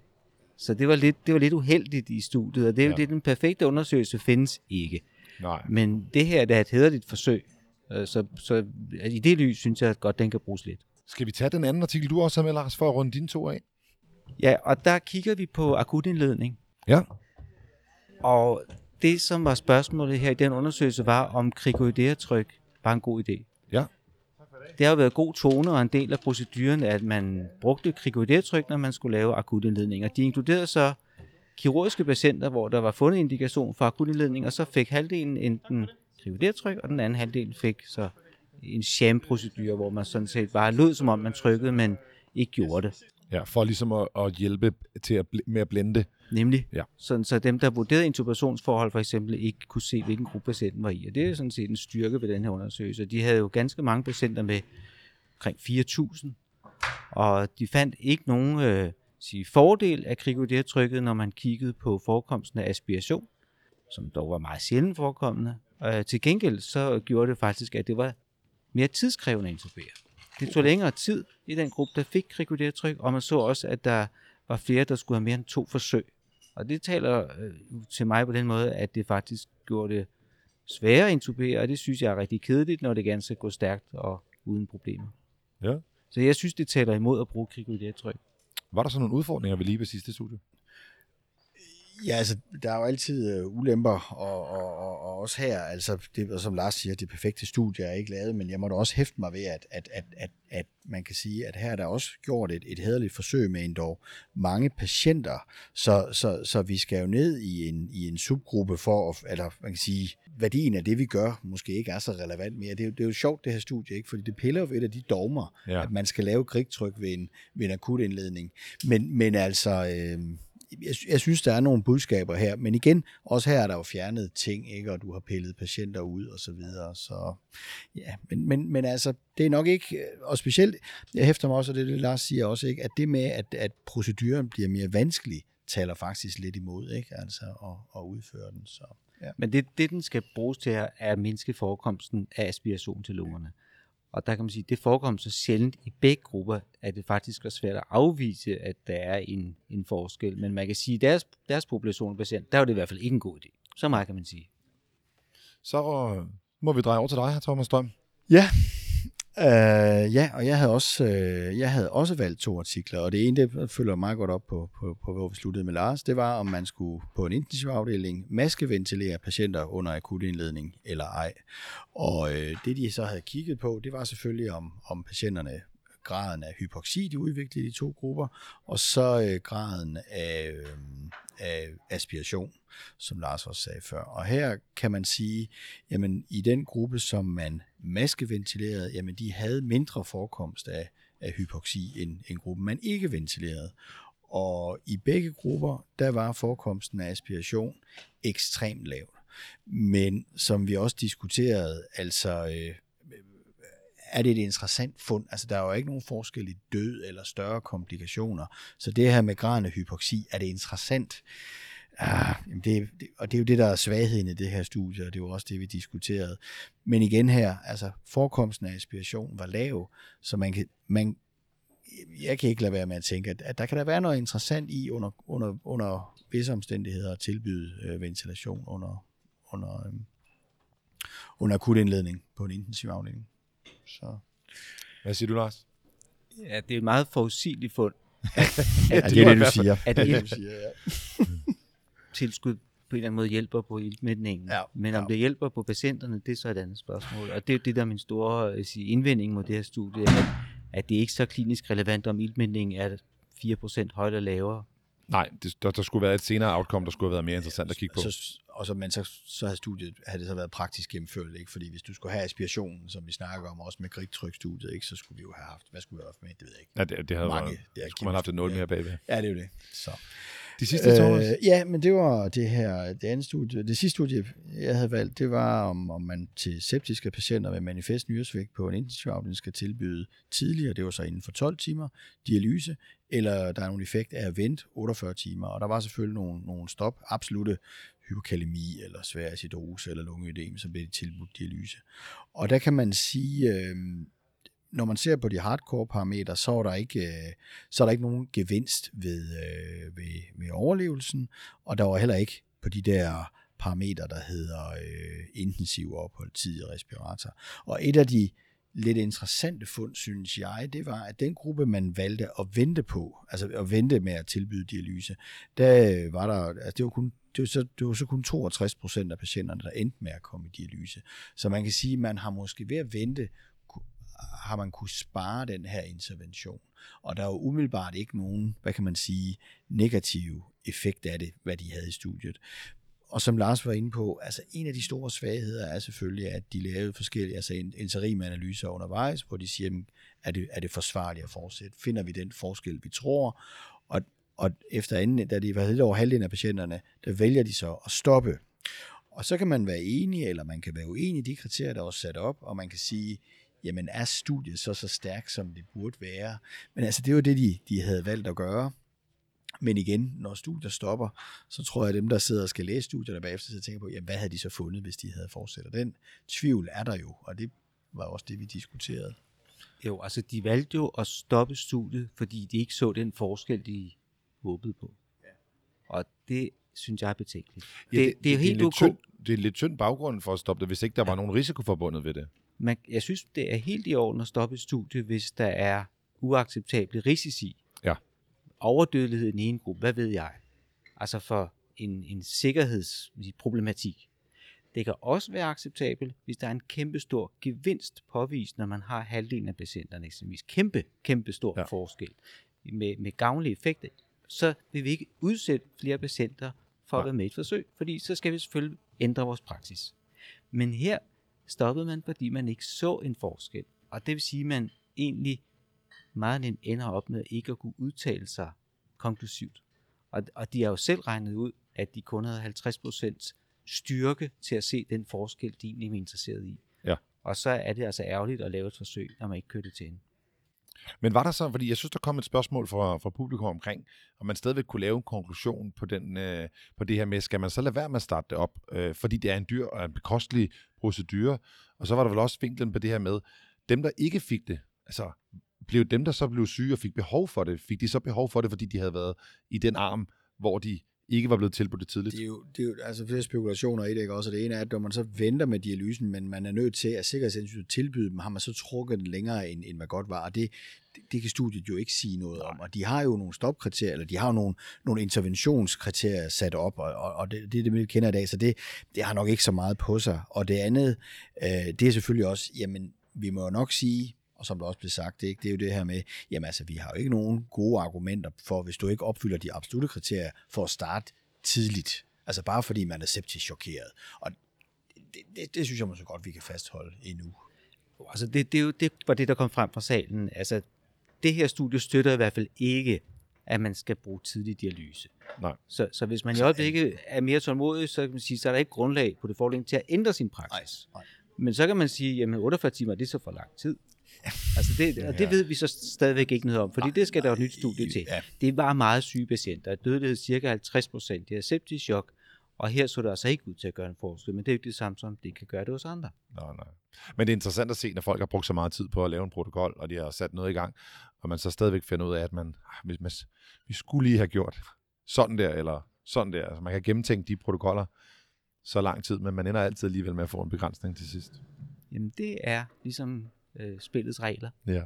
[0.57, 2.97] Så det var lidt, det var lidt uheldigt i studiet, og det er jo Ja.
[2.97, 5.01] det, den perfekte undersøgelse findes ikke.
[5.41, 5.63] Nej.
[5.69, 7.45] Men det her det er et hederligt forsøg,
[7.93, 8.65] Øh, så, så
[9.05, 10.81] i det lys synes jeg at godt, den kan bruges lidt.
[11.07, 13.29] Skal vi tage den anden artikel, du også har med, Lars, for at runde dine
[13.29, 13.61] to af?
[14.43, 16.59] Ja, og der kigger vi på akutindledning.
[16.89, 17.01] Ja.
[18.23, 18.63] Og
[19.03, 22.47] det, som var spørgsmålet her i den undersøgelse, var, om krikoidærtryk
[22.85, 23.45] var en god idé.
[23.73, 23.85] Ja.
[24.79, 28.69] Det har jo været god tone og en del af proceduren, at man brugte krikoidærtryk,
[28.69, 30.05] når man skulle lave akutindledning.
[30.05, 30.93] Og de inkluderede så
[31.57, 35.87] kirurgiske patienter, hvor der var fundet indikation for akutindledning, og så fik halvdelen enten
[36.23, 38.09] krikoidærtryk, og den anden halvdel fik så
[38.63, 41.99] en sham-procedure, hvor man sådan set bare lød, som om man trykkede, men
[42.35, 42.95] ikke gjorde det.
[43.33, 44.73] Ja, for ligesom at, at hjælpe
[45.03, 46.05] til at, med at blende.
[46.33, 46.67] Nemlig.
[46.73, 46.83] Ja.
[46.97, 50.91] Sådan, så dem, der vurderede intubationsforhold for eksempel, ikke kunne se, hvilken gruppe patienten var
[50.91, 51.05] i.
[51.09, 53.05] Og det er sådan set en styrke ved den her undersøgelse.
[53.05, 54.61] De havde jo ganske mange patienter med
[55.35, 56.29] omkring 4.000,
[57.11, 62.61] og de fandt ikke nogen øh, sige, fordel af krikoidærtrykket, når man kiggede på forekomsten
[62.61, 63.29] af aspiration,
[63.95, 65.57] som dog var meget sjældent forekommende.
[65.85, 68.15] Øh, til gengæld så gjorde det faktisk, at det var
[68.73, 69.85] mere tidskrævende at intubere.
[70.41, 73.85] Det tog længere tid i den gruppe, der fik krikoidærtryk, og man så også, at
[73.85, 74.07] der
[74.49, 76.07] var flere, der skulle have mere end to forsøg.
[76.57, 77.55] Og det taler øh,
[77.91, 80.07] til mig på den måde, at det faktisk gjorde det
[80.67, 83.51] sværere at intubere, og det synes jeg er rigtig kedeligt, når det gerne skal gå
[83.51, 85.07] stærkt og uden problemer.
[85.63, 85.75] Ja.
[86.11, 88.17] Så jeg synes, det taler imod at bruge krikoidærtryk.
[88.73, 90.39] Var der så nogle udfordringer ved lige ved sidste studie?
[92.07, 96.09] Ja, altså, der er jo altid øh, ulemper, og, og, og, og også her, altså,
[96.17, 98.75] det, og som Lars siger, det perfekte studie er ikke lavet, men jeg må da
[98.75, 101.77] også hæfte mig ved, at, at, at, at, at man kan sige, at her er
[101.77, 103.95] der også gjort et, et hederligt forsøg med endda
[104.35, 105.39] mange patienter,
[105.75, 109.51] så, så, så vi skal jo ned i en, i en subgruppe for, at, eller
[109.63, 112.71] man kan sige, værdien af det, vi gør, måske ikke er så relevant mere.
[112.75, 114.09] Det er, jo- det er jo sjovt, det her studie, ikke?
[114.09, 115.83] fordi det piller jo ved et af de dogmer, Ja.
[115.83, 118.51] at man skal lave grigtryk ved en, ved en akut indledning.
[118.85, 120.19] Men, men altså, øh,
[120.83, 123.83] jeg, jeg synes, der er nogle budskaber her, men igen, også her er der jo
[123.83, 124.93] fjernet ting, ikke?
[124.93, 127.35] og du har pillet patienter ud og så videre, så
[127.97, 130.77] ja, men, men, men altså, det er nok ikke, øh, og specielt,
[131.15, 132.85] jeg hæfter mig også, og det er det, Lars siger også, ikke?
[132.85, 137.09] at det med, at, at proceduren bliver mere vanskelig, taler faktisk lidt imod, ikke?
[137.19, 138.85] altså at, at udføre den, så
[139.23, 139.31] ja.
[139.39, 143.53] Men det, det, den skal bruges til, er at mindske forekomsten af aspiration til lungerne.
[144.13, 147.45] Og der kan man sige, det forekommer så sjældent i begge grupper, at det faktisk
[147.45, 150.39] er svært at afvise, at der er en, en forskel.
[150.39, 152.89] Men man kan sige, at deres, deres population af patienter, der er det i hvert
[152.89, 153.73] fald ikke en god idé.
[153.77, 154.51] Så meget kan man sige.
[155.63, 156.27] Så øh,
[156.61, 157.91] må vi dreje over til dig her, Thomas Strøm.
[158.31, 158.45] Ja,
[159.39, 163.27] øh, ja, og jeg havde, også, øh, jeg havde også valgt to artikler, og det
[163.29, 166.17] ene, det følger meget godt op på, på, på, hvor vi sluttede med Lars, det
[166.17, 171.33] var, om man skulle på en intensivafdeling maskeventilere patienter under akut indledning eller ej.
[171.95, 175.61] Og øh, det, de så havde kigget på, det var selvfølgelig, om, om patienterne
[176.07, 180.67] graden af hypoxi, de udviklede i de to grupper, og så øh, graden af, øh,
[181.39, 182.53] af aspiration,
[182.99, 184.01] som Lars også sagde før.
[184.01, 185.49] Og her kan man sige,
[185.91, 190.89] jamen i den gruppe, som man maskeventilerede, jamen de havde mindre forekomst af,
[191.21, 193.73] af hypoxi end en gruppe, man ikke ventilerede.
[194.31, 197.75] Og i begge grupper, der var forekomsten af aspiration
[198.23, 199.07] ekstremt lav.
[199.67, 202.75] Men som vi også diskuterede, altså øh,
[204.13, 205.27] er det et interessant fund.
[205.31, 208.47] Altså, der er jo ikke nogen forskel i død eller større komplikationer.
[208.79, 211.23] Så det her med graden af hypoxi, er det interessant?
[211.99, 214.63] Ah, jamen det, det, og det er jo det, der er svagheden i det her
[214.63, 216.37] studie, og det er jo også det, vi diskuterede.
[216.85, 219.91] Men igen her, altså forekomsten af aspiration var lav,
[220.21, 221.17] så man kan, man,
[222.21, 224.19] jeg kan ikke lade være med at tænke, at, at der kan der være noget
[224.19, 229.05] interessant i under, under, under visse omstændigheder at tilbyde øh, ventilation under,
[229.53, 229.93] under, øh,
[231.39, 233.27] under akut indledning på en intensivafdeling.
[233.87, 234.19] Så.
[235.03, 235.67] Hvad siger du, Lars?
[236.39, 237.95] Ja, det er et meget forudsigeligt fund.
[238.91, 239.77] Ja, det er det, du siger.
[239.87, 241.25] At Det det, et du siger, ja.
[242.15, 242.61] tilskud på
[242.91, 244.49] en eller anden måde hjælper på iltmætningen.
[244.49, 247.31] Ja, Men om det hjælper på patienterne, det er så et andet spørgsmål.
[247.31, 250.03] Og det er det, der er min store øh, sige, indvending mod det her studie,
[250.03, 250.25] at,
[250.73, 252.97] at det ikke er så klinisk relevant, om iltmætningen er
[253.45, 254.65] 4% højt eller lavere.
[255.09, 257.71] Nej, det, der, der skulle være et senere outcome, der skulle have været mere interessant
[257.71, 258.01] at kigge på.
[258.01, 261.51] Så, og så, men så, så havde studiet havde det så været praktisk gennemført, ikke?
[261.51, 264.87] fordi hvis du skulle have aspirationen, som vi snakker om, også med grigtrykstudiet, ikke?
[264.87, 266.61] så skulle vi jo have haft, hvad skulle vi have haft med, det ved jeg
[266.61, 266.73] ikke.
[266.77, 268.93] Ja, det, det havde Mange, været, det skulle man have haft et nul mere bagved.
[269.09, 269.49] Ja, det er jo det.
[269.73, 269.91] Så.
[270.61, 271.27] De sidste, Thomas?
[271.27, 274.25] Øh, ja, men det var det her, det andet studie, det sidste studie,
[274.55, 278.69] jeg havde valgt, det var, om, om man til septiske patienter med manifest nyresvægt på
[278.69, 281.89] en intensivafdeling skal tilbyde tidligere, det var så inden for 12 timer,
[282.27, 282.77] dialyse,
[283.11, 286.41] eller der er nogle effekt af at vente 48 timer, og der var selvfølgelig nogle,
[286.47, 287.59] nogle stop, absolute
[288.09, 291.79] hyperkalemi eller svær acidose, eller lungeødem, så blev de tilbudt dialyse.
[292.35, 293.77] Og der kan man sige, øh,
[294.73, 297.33] når man ser på de hardcore parametre, så er der ikke, øh,
[297.71, 301.29] så er der ikke nogen gevinst ved, øh, ved, ved overlevelsen,
[301.65, 306.61] og der var heller ikke på de der parametre, der hedder øh, intensiv ophold, tid
[306.61, 307.39] i respirator.
[307.65, 308.31] Og et af de
[308.75, 313.17] lidt interessante fund, synes jeg, det var, at den gruppe, man valgte at vente på,
[313.29, 315.17] altså at vente med at tilbyde dialyse,
[315.59, 318.23] der øh, var der, altså det var kun det var, så, det var så kun
[318.23, 321.03] 62 procent af patienterne, der endte med at komme i dialyse.
[321.37, 323.29] Så man kan sige, at man har måske ved at vente
[324.21, 326.61] har man kunne spare den her intervention.
[327.03, 329.37] Og der er jo umiddelbart ikke nogen, hvad kan man sige,
[329.69, 332.39] negativ effekt af det, hvad de havde i studiet.
[333.09, 336.53] Og som Lars var inde på, altså en af de store svagheder er selvfølgelig, at
[336.53, 339.83] de lavede forskellige altså interimanalyser undervejs, hvor de siger,
[340.25, 341.77] er det, er det forsvarligt at fortsætte?
[341.85, 343.43] Finder vi den forskel, vi tror?
[344.37, 347.73] Og, efter anden, da de var helt over halvdelen af patienterne, der vælger de så
[347.73, 348.39] at stoppe.
[349.11, 351.87] Og så kan man være enig, eller man kan være uenig i de kriterier, der
[351.87, 353.19] er sat op, og man kan sige,
[353.65, 356.39] jamen er studiet så så stærkt, som det burde være?
[356.75, 358.71] Men altså, det var det, de, de havde valgt at gøre.
[359.61, 361.09] Men igen, når studier stopper,
[361.49, 363.89] så tror jeg, at dem, der sidder og skal læse studierne bagefter, så tænker på,
[363.89, 365.67] jamen, hvad havde de så fundet, hvis de havde fortsat?
[365.67, 365.95] Og den
[366.29, 367.51] tvivl er der jo, og det
[367.93, 369.15] var også det, vi diskuterede.
[369.87, 373.91] Jo, altså de valgte jo at stoppe studiet, fordi de ikke så den forskel, de
[374.47, 374.91] håbede på.
[375.25, 375.29] Ja.
[375.89, 377.67] Og det synes jeg er betænkeligt.
[377.93, 378.97] Ja, det, det, det, er helt det, er tynd,
[379.27, 381.11] det er lidt tynd baggrund for at stoppe det, hvis ikke der ja.
[381.11, 382.29] var nogen risiko forbundet ved det
[382.59, 385.85] man, jeg synes, det er helt i orden at stoppe et studie, hvis der er
[386.21, 387.65] uacceptable risici.
[387.85, 387.95] Ja.
[388.61, 390.33] Overdødelighed i den ene gruppe, hvad ved jeg?
[390.97, 394.09] Altså for en, en sikkerhedsproblematik.
[394.75, 398.83] Det kan også være acceptabelt, hvis der er en kæmpe stor gevinst påvist, når man
[398.83, 400.43] har halvdelen af patienterne eksempelvis.
[400.43, 401.65] Kæmpe, kæmpe stor ja.
[401.65, 402.11] forskel
[402.65, 403.89] med, med gavnlige effekter.
[404.27, 406.51] Så vil vi ikke udsætte flere patienter
[406.87, 409.95] for at være med i et forsøg, fordi så skal vi selvfølgelig ændre vores praksis.
[410.51, 410.99] Men her
[411.47, 413.65] stoppede man, fordi man ikke så en forskel.
[413.91, 415.43] Og det vil sige, at man egentlig
[416.15, 418.51] meget nemt ender op med ikke at kunne udtale sig
[418.97, 419.63] konklusivt.
[420.11, 423.33] Og, og de har jo selv regnet ud, at de kun havde 50%
[423.67, 426.61] styrke til at se den forskel, de egentlig er interesseret i.
[426.85, 426.97] Ja.
[427.23, 429.75] Og så er det altså ærgerligt at lave et forsøg, når man ikke kører det
[429.75, 429.99] til ende.
[431.01, 433.85] Men var der så, fordi jeg synes, der kom et spørgsmål fra, fra publikum omkring,
[434.21, 437.41] om man stadigvæk kunne lave en konklusion på, den, øh, på det her med, skal
[437.41, 439.67] man så lade være med at starte det op, øh, fordi det er en dyr
[439.67, 440.51] og en bekostelig
[440.81, 441.39] procedure,
[441.79, 443.21] og så var der vel også vinklen på det her med,
[443.69, 445.11] dem der ikke fik det, altså
[445.69, 448.31] blev dem, der så blev syge og fik behov for det, fik de så behov
[448.31, 449.15] for det, fordi de havde været
[449.51, 450.09] i den arm,
[450.39, 452.17] hvor de ikke var blevet tilbudt det tidligt.
[452.17, 454.31] Det er jo, det er jo altså flere spekulationer i det, ikke også?
[454.31, 456.75] Og det ene er, at når man så venter med dialysen, men man er nødt
[456.75, 460.09] til at sikkerhedshensyn tilbyde dem, har man så trukket den længere, end, end hvad godt
[460.09, 460.25] var.
[460.25, 460.51] Og det,
[460.97, 462.61] det, det kan studiet jo ikke sige noget om.
[462.61, 464.55] Og de har jo nogle stopkriterier, eller de har jo nogle,
[464.87, 468.29] nogle interventionskriterier sat op, og, og, og det, det er det, vi kender i dag,
[468.29, 468.59] så det,
[468.95, 470.21] det har nok ikke så meget på sig.
[470.31, 470.97] Og det andet,
[471.43, 474.79] øh, det er selvfølgelig også, jamen, vi må jo nok sige, og som der også
[474.79, 475.43] blev sagt, det, ikke?
[475.43, 478.31] det er jo det her med, jamen altså, vi har jo ikke nogen gode argumenter
[478.45, 482.05] for, hvis du ikke opfylder de absolute kriterier for at starte tidligt.
[482.27, 483.91] Altså bare fordi man er septisk chokeret.
[484.21, 484.31] Og
[484.97, 487.35] det, det, det synes jeg måske godt, vi kan fastholde endnu.
[488.09, 490.31] Altså det, det, det var det, der kom frem fra salen.
[490.33, 490.63] Altså
[491.23, 493.01] det her studie støtter i hvert fald ikke,
[493.47, 495.09] at man skal bruge tidlig dialyse.
[495.41, 495.57] Nej.
[495.69, 498.53] Så, så hvis man i øjeblikket er mere tålmodig, så kan man sige, så er
[498.53, 500.89] der ikke grundlag på det forlæng til at ændre sin praksis.
[500.95, 501.07] Nej, nej.
[501.37, 503.77] Men så kan man sige, jamen 48 timer, det er så for lang tid.
[504.57, 507.29] Altså det, og det ved vi så stadigvæk ikke noget om, fordi det skal der
[507.29, 508.07] jo et nyt studie til.
[508.41, 509.75] Det var meget syge patienter.
[509.75, 511.29] Dødelighed cirka 50 procent.
[511.29, 512.13] Det er septisk chok,
[512.59, 514.53] og her så det altså ikke ud til at gøre en forskel, men det er
[514.53, 516.11] jo ikke det samme som, det kan gøre det hos andre.
[516.35, 516.67] Nej, nej.
[517.17, 519.11] Men det er interessant at se, når folk har brugt så meget tid på at
[519.11, 520.75] lave en protokol, og de har sat noget i gang,
[521.23, 523.11] og man så stadigvæk finder ud af, at man, hvis man
[523.69, 524.61] vi skulle lige have gjort
[525.07, 526.47] sådan der, eller sådan der.
[526.47, 527.87] Altså man kan gennemtænke de protokoller
[528.65, 531.33] så lang tid, men man ender altid alligevel med at få en begrænsning til sidst.
[531.93, 533.29] Jamen det er ligesom
[533.61, 534.51] øh, spillets regler.
[534.67, 534.83] Ja.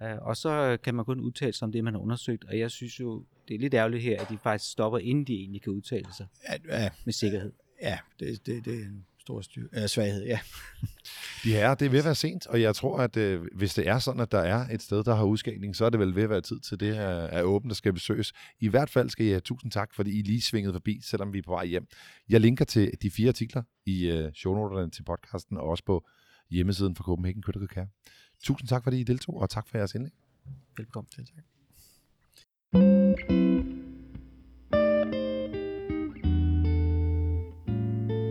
[0.00, 2.70] Uh, og så kan man kun udtale sig om det, man har undersøgt, og jeg
[2.70, 5.72] synes jo, det er lidt ærgerligt her, at de faktisk stopper, inden de egentlig kan
[5.72, 7.52] udtale sig ja, ja, med sikkerhed.
[7.82, 10.40] Ja, det, det, det er en stor styr, øh, svaghed, ja.
[11.44, 13.88] De her, det er ved at være sent, og jeg tror, at øh, hvis det
[13.88, 16.22] er sådan, at der er et sted, der har udskægning, så er det vel ved
[16.22, 18.32] at være tid til det her er åbent, der skal besøges.
[18.60, 21.38] I hvert fald skal jeg have tusind tak, fordi I lige svingede forbi, selvom vi
[21.38, 21.86] er på vej hjem.
[22.28, 26.06] Jeg linker til de fire artikler i øh, shownoterne til podcasten, og også på
[26.50, 27.88] hjemmesiden for Copenhagen Critical Care.
[28.42, 30.12] Tusind tak, fordi I deltog, og tak for jeres indlæg.
[30.76, 31.26] Velkommen til.
[31.26, 31.44] Tak.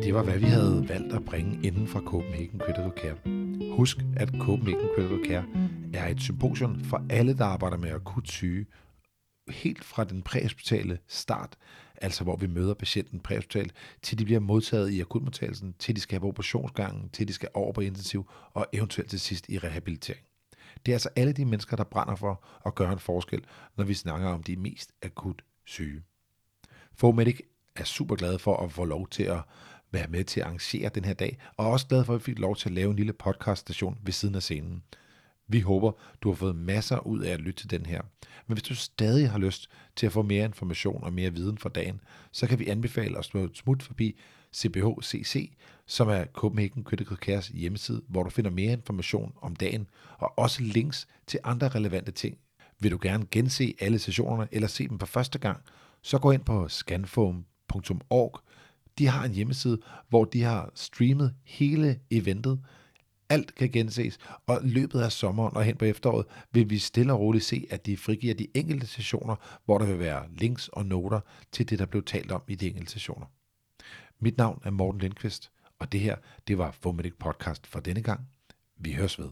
[0.04, 3.18] Det var, hvad vi havde valgt at bringe inden fra Copenhagen Critical Care.
[3.78, 5.46] Husk, at Copenhagen Critical Care
[5.94, 8.66] er et symposium for alle, der arbejder med akut syge,
[9.50, 11.58] helt fra den præhospitale start,
[12.02, 16.16] altså hvor vi møder patienten præhospitalt, til de bliver modtaget i akutmodtagelsen, til de skal
[16.16, 20.24] have på operationsgangen, til de skal over på intensiv, og eventuelt til sidst i rehabilitering.
[20.86, 23.42] Det er altså alle de mennesker, der brænder for at gøre en forskel,
[23.78, 26.04] når vi snakker om de mest akut syge.
[26.94, 27.40] Fomedic
[27.76, 29.42] er super glad for at få lov til at
[29.92, 32.40] være med til at arrangere den her dag, og også glad for, at vi fik
[32.40, 34.84] lov til at lave en lille podcaststation ved siden af scenen.
[35.52, 38.02] Vi håber, du har fået masser ud af at lytte til den her.
[38.48, 41.70] Men hvis du stadig har lyst til at få mere information og mere viden for
[41.70, 42.02] dagen,
[42.32, 44.20] så kan vi anbefale at slå et smut forbi
[44.56, 45.52] CBHCC,
[45.86, 50.64] som er Copenhagen Critical Cares hjemmeside, hvor du finder mere information om dagen, og også
[50.64, 52.38] links til andre relevante ting.
[52.80, 55.60] Vil du gerne gense alle sessionerne eller se dem for første gang,
[56.02, 58.40] så gå ind på scanfoam.org.
[58.98, 62.60] De har en hjemmeside, hvor de har streamet hele eventet.
[63.30, 67.20] Alt kan genses, og løbet af sommeren og hen på efteråret vil vi stille og
[67.20, 69.36] roligt se, at de frigiver de enkelte sessioner,
[69.66, 71.20] hvor der vil være links og noter
[71.52, 73.26] til det, der blev talt om i de enkelte sessioner.
[74.20, 76.16] Mit navn er Morten Lindqvist, og det her,
[76.48, 78.22] det var Fomedic Podcast for denne gang.
[78.78, 79.30] Vi høres ved.